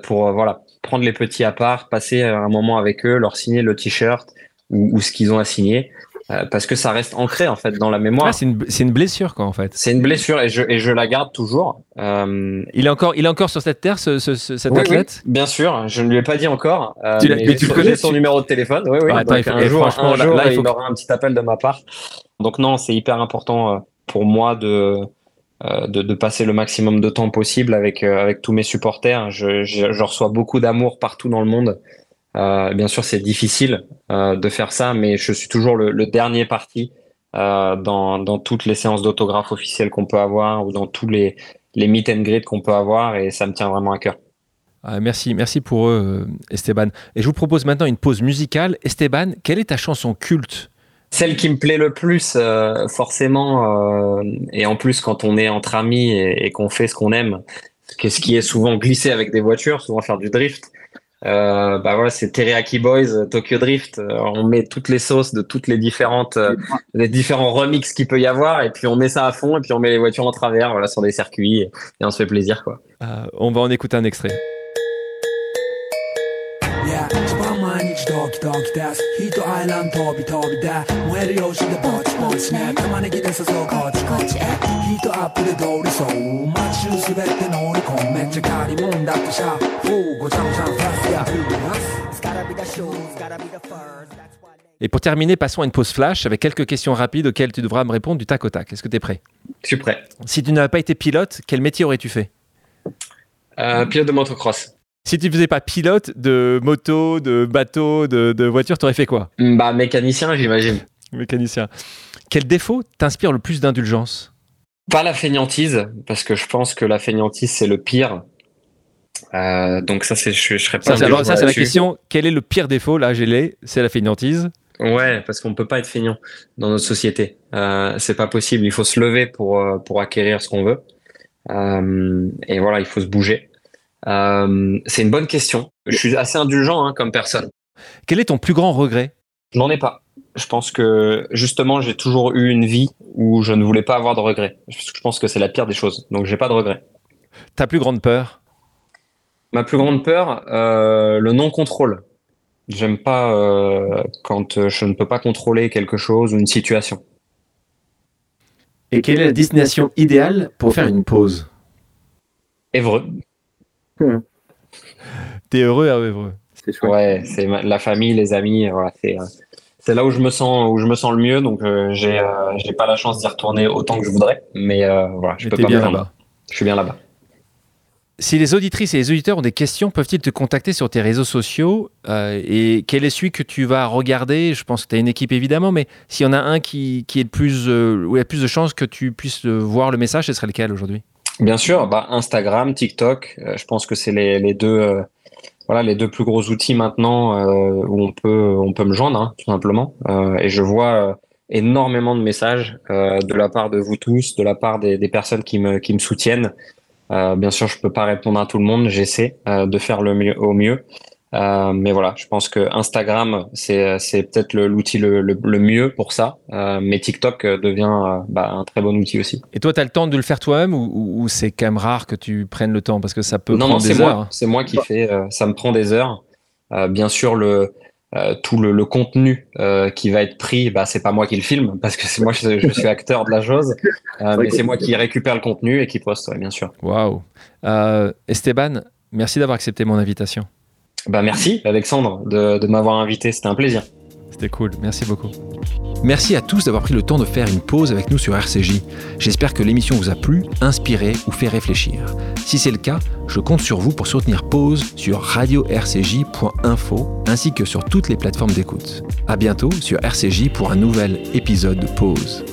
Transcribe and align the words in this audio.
pour 0.05 0.33
voilà 0.33 0.63
prendre 0.83 1.05
les 1.05 1.13
petits 1.13 1.45
à 1.45 1.53
part, 1.53 1.89
passer 1.89 2.23
un 2.23 2.49
moment 2.49 2.79
avec 2.79 3.05
eux, 3.05 3.17
leur 3.17 3.37
signer 3.37 3.63
le 3.63 3.75
t-shirt 3.75 4.33
ou 4.71 5.01
ce 5.01 5.13
qu'ils 5.13 5.33
ont 5.33 5.39
à 5.39 5.45
signer. 5.45 5.91
Euh, 6.31 6.47
parce 6.51 6.67
que 6.67 6.75
ça 6.75 6.91
reste 6.91 7.15
ancré 7.15 7.49
en 7.49 7.57
fait 7.57 7.73
dans 7.73 7.91
la 7.91 7.99
mémoire. 7.99 8.29
Ah, 8.29 8.33
c'est 8.33 8.47
une, 8.47 8.65
une, 8.81 8.93
blessure 8.93 9.35
quoi 9.35 9.45
en 9.45 9.53
fait. 9.53 9.73
C'est 9.75 9.93
une 9.93 10.01
blessure 10.01 10.41
et 10.41 10.49
je, 10.49 10.63
et 10.67 10.79
je 10.79 10.91
la 10.91 11.07
garde 11.07 11.33
toujours. 11.35 11.83
Euh... 11.99 12.65
Il 12.73 12.87
est 12.87 12.89
encore 12.89 13.15
il 13.15 13.27
est 13.27 13.29
encore 13.29 13.51
sur 13.51 13.61
cette 13.61 13.83
terre 13.83 13.99
ce, 13.99 14.19
ce, 14.19 14.35
cet 14.35 14.77
athlète? 14.77 15.21
bien 15.27 15.45
sûr, 15.45 15.87
je 15.87 16.01
ne 16.01 16.09
lui 16.09 16.17
ai 16.17 16.23
pas 16.23 16.39
dit 16.39 16.47
encore. 16.47 16.97
Euh, 17.05 17.19
tu 17.19 17.29
mais, 17.29 17.55
tu 17.57 17.69
connais 17.69 17.97
son 17.97 18.11
numéro 18.11 18.41
de 18.41 18.47
téléphone. 18.47 18.85
Oui 18.89 19.01
oui. 19.03 19.11
Ah, 19.13 19.19
attends, 19.19 19.37
il 19.37 19.45
faut, 19.45 19.51
un 19.51 19.67
jour, 19.67 19.87
un 19.87 20.17
jour 20.17 20.35
là, 20.35 20.45
il, 20.47 20.55
il 20.55 20.67
aura 20.67 20.87
un 20.87 20.95
petit 20.95 21.13
appel 21.13 21.35
de 21.35 21.41
ma 21.43 21.59
part. 21.59 21.81
Donc 22.41 22.59
non, 22.59 22.79
c'est 22.79 22.95
hyper 22.95 23.21
important 23.21 23.75
euh, 23.75 23.79
pour 24.07 24.25
moi 24.25 24.57
de, 24.57 25.01
de, 25.63 26.01
de 26.01 26.15
passer 26.15 26.47
le 26.47 26.55
maximum 26.55 27.03
de 27.03 27.11
temps 27.11 27.29
possible 27.29 27.75
avec 27.75 28.03
avec 28.03 28.41
tous 28.41 28.53
mes 28.53 28.63
supporters. 28.63 29.31
Je, 29.31 29.65
je, 29.65 29.93
je 29.93 30.03
reçois 30.03 30.31
beaucoup 30.31 30.59
d'amour 30.59 30.99
partout 30.99 31.29
dans 31.29 31.41
le 31.41 31.47
monde. 31.47 31.79
Euh, 32.37 32.75
bien 32.75 32.89
sûr, 32.89 33.05
c'est 33.05 33.21
difficile 33.21 33.85
euh, 34.11 34.37
de 34.37 34.49
faire 34.49 34.73
ça, 34.73 34.95
mais 34.95 35.17
je 35.17 35.33
suis 35.33 35.49
toujours 35.49 35.77
le, 35.77 35.91
le 35.91 36.07
dernier 36.07 36.45
parti 36.45 36.93
euh, 37.37 37.77
dans, 37.77 38.19
dans, 38.19 38.39
toutes 38.39 38.65
les 38.65 38.75
séances 38.75 39.03
d'autographe 39.03 39.53
officielles 39.53 39.91
qu'on 39.91 40.07
peut 40.07 40.19
avoir 40.19 40.67
ou 40.67 40.73
dans 40.73 40.87
tous 40.87 41.09
les, 41.09 41.37
les 41.75 41.87
meet 41.87 42.09
and 42.09 42.23
greet 42.23 42.45
qu'on 42.45 42.61
peut 42.61 42.73
avoir, 42.73 43.17
et 43.17 43.31
ça 43.31 43.47
me 43.47 43.53
tient 43.53 43.69
vraiment 43.69 43.93
à 43.93 43.99
cœur. 43.99 44.17
Ah, 44.83 45.01
merci, 45.01 45.35
merci 45.35 45.61
pour 45.61 45.89
eux, 45.89 46.27
Esteban. 46.51 46.89
Et 47.17 47.23
je 47.23 47.27
vous 47.27 47.33
propose 47.33 47.65
maintenant 47.65 47.87
une 47.87 47.97
pause 47.97 48.21
musicale. 48.21 48.77
Esteban, 48.83 49.33
quelle 49.43 49.59
est 49.59 49.71
ta 49.71 49.77
chanson 49.77 50.15
culte? 50.15 50.71
Celle 51.11 51.37
qui 51.37 51.49
me 51.49 51.57
plaît 51.57 51.79
le 51.79 51.95
plus, 51.95 52.35
euh, 52.37 52.89
forcément, 52.89 54.19
euh, 54.19 54.23
et 54.53 54.67
en 54.67 54.77
plus 54.77 55.01
quand 55.01 55.23
on 55.23 55.37
est 55.37 55.49
entre 55.49 55.77
amis 55.77 56.11
et, 56.11 56.47
et 56.47 56.51
qu'on 56.51 56.69
fait 56.69 56.89
ce 56.89 56.95
qu'on 56.95 57.13
aime, 57.13 57.41
ce 57.87 58.21
qui 58.21 58.37
est 58.37 58.43
souvent 58.43 58.77
glisser 58.77 59.11
avec 59.11 59.31
des 59.31 59.41
voitures, 59.41 59.81
souvent 59.81 60.01
faire 60.01 60.19
du 60.19 60.29
drift, 60.29 60.71
euh, 61.25 61.79
bah 61.79 61.95
voilà, 61.95 62.11
c'est 62.11 62.31
Teriyaki 62.31 62.79
Boys, 62.79 63.15
euh, 63.15 63.25
Tokyo 63.27 63.59
Drift. 63.59 63.99
Euh, 63.99 64.09
on 64.19 64.45
met 64.45 64.65
toutes 64.65 64.89
les 64.89 64.99
sauces 64.99 65.33
de 65.33 65.43
toutes 65.43 65.69
les 65.69 65.79
différentes, 65.79 66.37
euh, 66.37 66.55
les 66.93 67.09
différents 67.09 67.53
remixes 67.53 67.93
qu'il 67.93 68.07
peut 68.07 68.21
y 68.21 68.27
avoir, 68.27 68.63
et 68.63 68.71
puis 68.71 68.87
on 68.87 68.97
met 68.97 69.09
ça 69.09 69.27
à 69.27 69.33
fond, 69.33 69.57
et 69.57 69.61
puis 69.61 69.73
on 69.73 69.79
met 69.79 69.91
les 69.91 69.99
voitures 69.99 70.27
en 70.27 70.33
travers, 70.33 70.73
voilà, 70.73 70.87
sur 70.87 71.03
des 71.03 71.13
circuits, 71.13 71.63
et, 71.63 71.71
on 72.01 72.11
se 72.11 72.19
fait 72.19 72.27
plaisir, 72.27 72.63
quoi. 72.63 72.81
On 73.35 73.51
va 73.51 73.61
en 73.61 73.71
écouter 73.71 73.97
un 73.97 74.05
extrait. 74.05 74.31
Et 94.81 94.89
pour 94.89 95.01
terminer, 95.01 95.37
passons 95.37 95.63
à 95.63 95.65
une 95.65 95.71
pause 95.71 95.93
flash 95.93 96.27
avec 96.27 96.41
quelques 96.41 96.67
questions 96.67 96.93
rapides 96.93 97.27
auxquelles 97.27 97.53
tu 97.53 97.63
devras 97.63 97.85
me 97.85 97.93
répondre 97.93 98.19
du 98.19 98.27
tac 98.27 98.45
au 98.45 98.51
tac. 98.51 98.73
Est-ce 98.73 98.83
que 98.83 98.89
tu 98.89 98.97
es 98.97 99.01
prêt? 99.01 99.23
Je 99.63 99.69
suis 99.69 99.77
prêt. 99.77 100.05
Si 100.27 100.43
tu 100.43 100.53
n'avais 100.53 100.69
pas 100.69 100.79
été 100.79 100.95
pilote, 100.95 101.41
quel 101.47 101.61
métier 101.61 101.85
aurais-tu 101.85 102.09
fait? 102.09 102.31
Euh, 103.59 103.87
pilote 103.87 104.07
de 104.07 104.13
motocross. 104.13 104.75
Si 105.07 105.19
tu 105.19 105.31
faisais 105.31 105.47
pas 105.47 105.61
pilote 105.61 106.13
de 106.17 106.61
moto, 106.63 107.21
de 107.21 107.45
bateau, 107.45 108.07
de, 108.07 108.33
de 108.33 108.45
voiture, 108.47 108.77
aurais 108.83 108.95
fait 108.95 109.05
quoi 109.05 109.31
Bah 109.39 109.73
mécanicien, 109.75 110.35
j'imagine. 110.35 110.79
Mécanicien. 111.13 111.69
Quel 112.31 112.47
défaut 112.47 112.83
t'inspire 112.99 113.31
le 113.31 113.39
plus 113.39 113.61
d'indulgence 113.61 114.33
Pas 114.91 115.03
la 115.03 115.13
fainéantise, 115.13 115.89
parce 116.07 116.25
que 116.25 116.35
je 116.35 116.47
pense 116.47 116.75
que 116.75 116.87
la 116.87 116.99
fainéantise 116.99 117.51
c'est 117.51 117.67
le 117.67 117.79
pire. 117.79 118.23
Euh, 119.35 119.81
donc 119.83 120.05
ça, 120.05 120.17
c'est, 120.17 120.33
je, 120.33 120.57
je 120.57 120.65
serais 120.65 120.79
pas. 120.79 120.97
Ça, 120.97 121.05
alors 121.05 121.25
ça, 121.25 121.37
c'est 121.37 121.47
la 121.47 121.53
question. 121.53 121.99
Quel 122.09 122.25
est 122.27 122.31
le 122.31 122.41
pire 122.41 122.67
défaut? 122.67 122.99
Là, 122.99 123.15
j'ai 123.15 123.27
les. 123.27 123.57
C'est 123.63 123.83
la 123.83 123.89
fainéantise. 123.89 124.51
Ouais, 124.81 125.21
parce 125.21 125.41
qu'on 125.41 125.55
peut 125.55 125.69
pas 125.69 125.79
être 125.79 125.87
feignant 125.87 126.17
dans 126.59 126.69
notre 126.71 126.85
société. 126.85 127.37
Euh, 127.55 127.95
c'est 127.99 128.17
pas 128.17 128.27
possible. 128.27 128.65
Il 128.65 128.73
faut 128.73 128.85
se 128.85 128.99
lever 128.99 129.27
pour 129.27 129.61
euh, 129.61 129.79
pour 129.79 130.01
acquérir 130.01 130.43
ce 130.43 130.49
qu'on 130.49 130.65
veut. 130.65 130.81
Euh, 131.51 132.29
et 132.49 132.59
voilà, 132.59 132.81
il 132.81 132.87
faut 132.87 133.01
se 133.01 133.07
bouger. 133.07 133.51
Euh, 134.07 134.79
c'est 134.87 135.03
une 135.03 135.11
bonne 135.11 135.27
question. 135.27 135.73
Je 135.87 135.97
suis 135.97 136.17
assez 136.17 136.39
indulgent 136.39 136.85
hein, 136.85 136.93
comme 136.95 137.11
personne. 137.11 137.49
Quel 138.07 138.21
est 138.21 138.27
ton 138.27 138.39
plus 138.39 138.55
grand 138.55 138.73
regret? 138.73 139.15
Je 139.53 139.59
n'en 139.59 139.71
ai 139.71 139.79
pas. 139.79 140.03
Je 140.37 140.47
pense 140.47 140.71
que 140.73 141.27
justement, 141.31 141.81
j'ai 141.81 141.95
toujours 141.95 142.33
eu 142.35 142.51
une 142.51 142.65
vie 142.65 142.89
où 143.01 143.43
je 143.43 143.53
ne 143.53 143.65
voulais 143.65 143.83
pas 143.83 143.97
avoir 143.97 144.15
de 144.15 144.21
regrets. 144.21 144.59
Je 144.69 145.01
pense 145.01 145.19
que 145.19 145.29
c'est 145.29 145.39
la 145.39 145.49
pire 145.49 145.67
des 145.67 145.75
choses. 145.75 146.07
Donc, 146.11 146.27
j'ai 146.27 146.37
pas 146.37 146.49
de 146.49 146.55
regrets. 146.55 146.85
Ta 147.57 147.67
plus 147.67 147.79
grande 147.79 148.03
peur? 148.03 148.41
Ma 149.53 149.63
plus 149.63 149.79
grande 149.79 150.05
peur, 150.05 150.45
euh, 150.49 151.21
le 151.21 151.33
non-contrôle. 151.33 152.03
J'aime 152.67 152.99
pas 152.99 153.33
euh, 153.33 154.03
quand 154.25 154.69
je 154.69 154.85
ne 154.85 154.95
peux 154.95 155.07
pas 155.07 155.21
contrôler 155.21 155.71
quelque 155.71 155.97
chose 155.97 156.35
ou 156.35 156.39
une 156.39 156.47
situation. 156.47 157.05
Et 158.91 159.01
quelle 159.01 159.21
est 159.21 159.27
la 159.27 159.33
destination 159.33 159.91
idéale 159.97 160.51
pour 160.59 160.75
faire 160.75 160.89
une 160.89 161.05
pause? 161.05 161.49
Évreux. 162.73 163.05
T'es 165.51 165.63
heureux. 165.63 166.33
C'est 166.55 166.73
chouette. 166.73 166.91
Ouais, 166.91 167.23
c'est 167.25 167.47
la 167.47 167.79
famille, 167.79 168.15
les 168.15 168.33
amis. 168.33 168.69
Voilà, 168.71 168.93
c'est 169.03 169.19
euh, 169.19 169.25
c'est 169.79 169.95
là 169.95 170.05
où 170.05 170.11
je 170.11 170.19
me 170.21 170.31
sens 170.31 170.71
où 170.71 170.79
je 170.79 170.87
me 170.87 170.95
sens 170.95 171.13
le 171.13 171.23
mieux. 171.23 171.41
Donc 171.41 171.63
euh, 171.63 171.93
j'ai 171.93 172.19
euh, 172.19 172.57
j'ai 172.59 172.73
pas 172.73 172.87
la 172.87 172.97
chance 172.97 173.19
d'y 173.21 173.27
retourner 173.27 173.67
autant 173.67 173.99
que 173.99 174.05
je 174.05 174.11
voudrais, 174.11 174.43
mais 174.55 174.85
euh, 174.85 175.09
voilà, 175.09 175.37
je 175.39 175.45
Mais 175.47 175.51
peux 175.51 175.63
pas 175.63 175.69
bien 175.69 175.81
là-bas. 175.81 176.13
Je 176.51 176.57
suis 176.57 176.65
bien 176.65 176.77
là-bas. 176.77 176.97
Si 178.21 178.39
les 178.39 178.55
auditrices 178.55 178.95
et 178.95 178.99
les 178.99 179.11
auditeurs 179.11 179.39
ont 179.39 179.43
des 179.43 179.51
questions, 179.51 179.91
peuvent-ils 179.91 180.21
te 180.21 180.31
contacter 180.31 180.73
sur 180.73 180.89
tes 180.89 181.01
réseaux 181.01 181.25
sociaux 181.25 181.91
Euh, 182.09 182.41
Et 182.47 182.85
quel 182.87 183.05
est 183.05 183.11
celui 183.11 183.33
que 183.33 183.43
tu 183.43 183.65
vas 183.65 183.87
regarder? 183.87 184.55
Je 184.55 184.63
pense 184.63 184.85
que 184.85 184.91
tu 184.91 184.95
as 184.95 184.99
une 185.01 185.09
équipe 185.09 185.33
évidemment, 185.33 185.73
mais 185.73 185.89
s'il 186.09 186.25
y 186.25 186.29
en 186.29 186.33
a 186.33 186.39
un 186.39 186.61
qui, 186.61 187.05
qui 187.09 187.19
est 187.19 187.25
le 187.25 187.29
plus, 187.29 187.65
euh, 187.69 188.05
où 188.07 188.15
il 188.17 188.21
y 188.21 188.23
a 188.23 188.25
plus 188.25 188.41
de 188.41 188.47
chances 188.47 188.73
que 188.73 188.85
tu 188.85 189.11
puisses 189.11 189.45
voir 189.47 189.91
le 189.91 189.99
message, 189.99 190.27
ce 190.27 190.33
serait 190.33 190.47
lequel 190.47 190.71
aujourd'hui? 190.73 191.03
Bien 191.41 191.57
sûr, 191.57 191.89
bah 191.89 192.07
Instagram, 192.11 192.75
TikTok, 192.75 193.37
euh, 193.39 193.57
je 193.57 193.65
pense 193.65 193.87
que 193.87 193.95
c'est 193.97 194.13
les, 194.13 194.39
les 194.39 194.55
deux 194.55 194.79
euh, 194.79 195.03
voilà 195.67 195.83
les 195.83 195.97
deux 195.97 196.09
plus 196.09 196.25
gros 196.25 196.43
outils 196.51 196.75
maintenant 196.75 197.37
euh, 197.37 197.85
où 197.87 198.05
on 198.05 198.13
peut 198.13 198.57
on 198.57 198.73
peut 198.73 198.85
me 198.85 198.93
joindre 198.93 199.21
hein, 199.21 199.35
tout 199.39 199.47
simplement. 199.47 199.95
Euh, 200.09 200.37
et 200.37 200.49
je 200.49 200.63
vois 200.63 200.93
euh, 200.95 201.15
énormément 201.51 202.15
de 202.15 202.23
messages 202.23 202.79
euh, 202.91 203.19
de 203.19 203.35
la 203.35 203.49
part 203.49 203.69
de 203.71 203.79
vous 203.79 203.97
tous, 203.97 204.37
de 204.37 204.45
la 204.45 204.55
part 204.55 204.79
des, 204.79 204.97
des 204.97 205.09
personnes 205.09 205.43
qui 205.43 205.59
me 205.59 205.79
qui 205.79 205.93
me 205.93 205.99
soutiennent. 205.99 206.53
Bien 207.11 207.53
sûr, 207.53 207.69
je 207.69 207.79
peux 207.79 207.93
pas 207.93 208.07
répondre 208.07 208.41
à 208.41 208.47
tout 208.47 208.59
le 208.59 208.65
monde, 208.65 208.89
j'essaie 208.89 209.37
de 209.47 209.79
faire 209.79 210.03
le 210.03 210.15
mieux 210.15 210.37
au 210.37 210.53
mieux. 210.53 210.85
Euh, 211.35 211.73
mais 211.73 211.93
voilà, 211.93 212.15
je 212.17 212.27
pense 212.27 212.49
que 212.49 212.69
Instagram, 212.73 213.47
c'est 213.55 213.99
c'est 213.99 214.23
peut-être 214.23 214.55
l'outil 214.55 214.99
le, 214.99 215.21
le, 215.21 215.37
le, 215.43 215.59
mieux 215.59 215.93
pour 215.93 216.13
ça. 216.13 216.37
Euh, 216.53 216.79
mais 216.81 217.01
TikTok 217.01 217.45
devient 217.45 217.91
euh, 217.91 218.21
bah, 218.29 218.51
un 218.53 218.65
très 218.65 218.81
bon 218.81 218.97
outil 218.97 219.19
aussi. 219.19 219.43
Et 219.53 219.59
toi, 219.59 219.73
tu 219.73 219.81
as 219.81 219.85
le 219.85 219.91
temps 219.91 220.07
de 220.07 220.17
le 220.17 220.23
faire 220.23 220.39
toi-même 220.39 220.75
ou, 220.75 221.23
ou, 221.23 221.29
c'est 221.29 221.51
quand 221.51 221.67
même 221.67 221.77
rare 221.77 222.07
que 222.07 222.15
tu 222.15 222.47
prennes 222.47 222.73
le 222.73 222.83
temps? 222.83 223.01
Parce 223.01 223.15
que 223.15 223.23
ça 223.23 223.39
peut 223.39 223.55
non, 223.55 223.69
prendre 223.69 223.83
non, 223.83 223.89
des 223.89 224.01
heures. 224.01 224.17
Moi, 224.17 224.27
c'est 224.31 224.47
moi 224.47 224.65
qui 224.65 224.79
fais. 224.87 225.11
ça 225.31 225.47
me 225.47 225.55
prend 225.55 225.73
des 225.73 225.93
heures. 225.93 226.23
bien 226.91 227.09
sûr, 227.09 227.35
le 227.35 227.75
tout 228.45 228.59
le, 228.59 228.71
le 228.71 228.85
contenu 228.85 229.49
qui 229.97 230.11
va 230.11 230.23
être 230.23 230.39
pris, 230.39 230.71
bah 230.71 230.87
c'est 230.87 231.03
pas 231.03 231.11
moi 231.11 231.27
qui 231.27 231.35
le 231.35 231.43
filme 231.43 231.79
parce 231.83 231.97
que 231.97 232.07
c'est 232.07 232.23
moi 232.23 232.33
je, 232.33 232.61
je, 232.61 232.69
suis 232.69 232.87
acteur 232.87 233.25
de 233.25 233.31
la 233.33 233.41
chose, 233.41 233.75
mais 234.21 234.51
c'est 234.51 234.63
moi 234.63 234.77
qui 234.77 234.95
récupère 234.95 235.35
le 235.35 235.41
contenu 235.41 235.81
et 235.81 235.89
qui 235.89 235.99
poste, 235.99 236.29
ouais, 236.29 236.39
bien 236.39 236.51
sûr. 236.51 236.73
Waouh. 236.81 237.23
Esteban, 238.29 238.83
merci 239.11 239.41
d'avoir 239.41 239.57
accepté 239.57 239.85
mon 239.85 239.97
invitation. 239.97 240.47
Bah 241.09 241.23
merci 241.23 241.61
Alexandre 241.65 242.23
de, 242.27 242.67
m'avoir 242.67 242.97
invité, 242.97 243.33
c'était 243.33 243.49
un 243.49 243.55
plaisir. 243.55 243.83
C'était 244.31 244.49
cool, 244.49 244.71
merci 244.81 245.05
beaucoup. 245.05 245.31
Merci 246.03 246.37
à 246.37 246.41
tous 246.41 246.65
d'avoir 246.65 246.83
pris 246.83 246.93
le 246.93 247.03
temps 247.03 247.19
de 247.19 247.25
faire 247.25 247.49
une 247.49 247.61
pause 247.61 247.93
avec 247.93 248.11
nous 248.11 248.19
sur 248.19 248.37
RCJ. 248.37 248.83
J'espère 249.19 249.55
que 249.55 249.63
l'émission 249.63 249.97
vous 249.97 250.11
a 250.11 250.15
plu, 250.15 250.45
inspiré 250.61 251.15
ou 251.27 251.31
fait 251.31 251.49
réfléchir. 251.49 252.05
Si 252.45 252.59
c'est 252.59 252.71
le 252.71 252.79
cas, 252.79 252.99
je 253.27 253.41
compte 253.41 253.61
sur 253.61 253.79
vous 253.79 253.93
pour 253.93 254.07
soutenir 254.07 254.43
Pause 254.43 254.85
sur 254.97 255.23
radio-rcj.info 255.23 257.23
ainsi 257.27 257.53
que 257.53 257.65
sur 257.65 257.85
toutes 257.85 258.09
les 258.09 258.17
plateformes 258.17 258.53
d'écoute. 258.53 259.03
À 259.29 259.37
bientôt 259.37 259.73
sur 259.73 260.05
RCJ 260.05 260.51
pour 260.51 260.73
un 260.73 260.77
nouvel 260.77 261.23
épisode 261.33 261.79
de 261.79 261.87
Pause. 261.87 262.45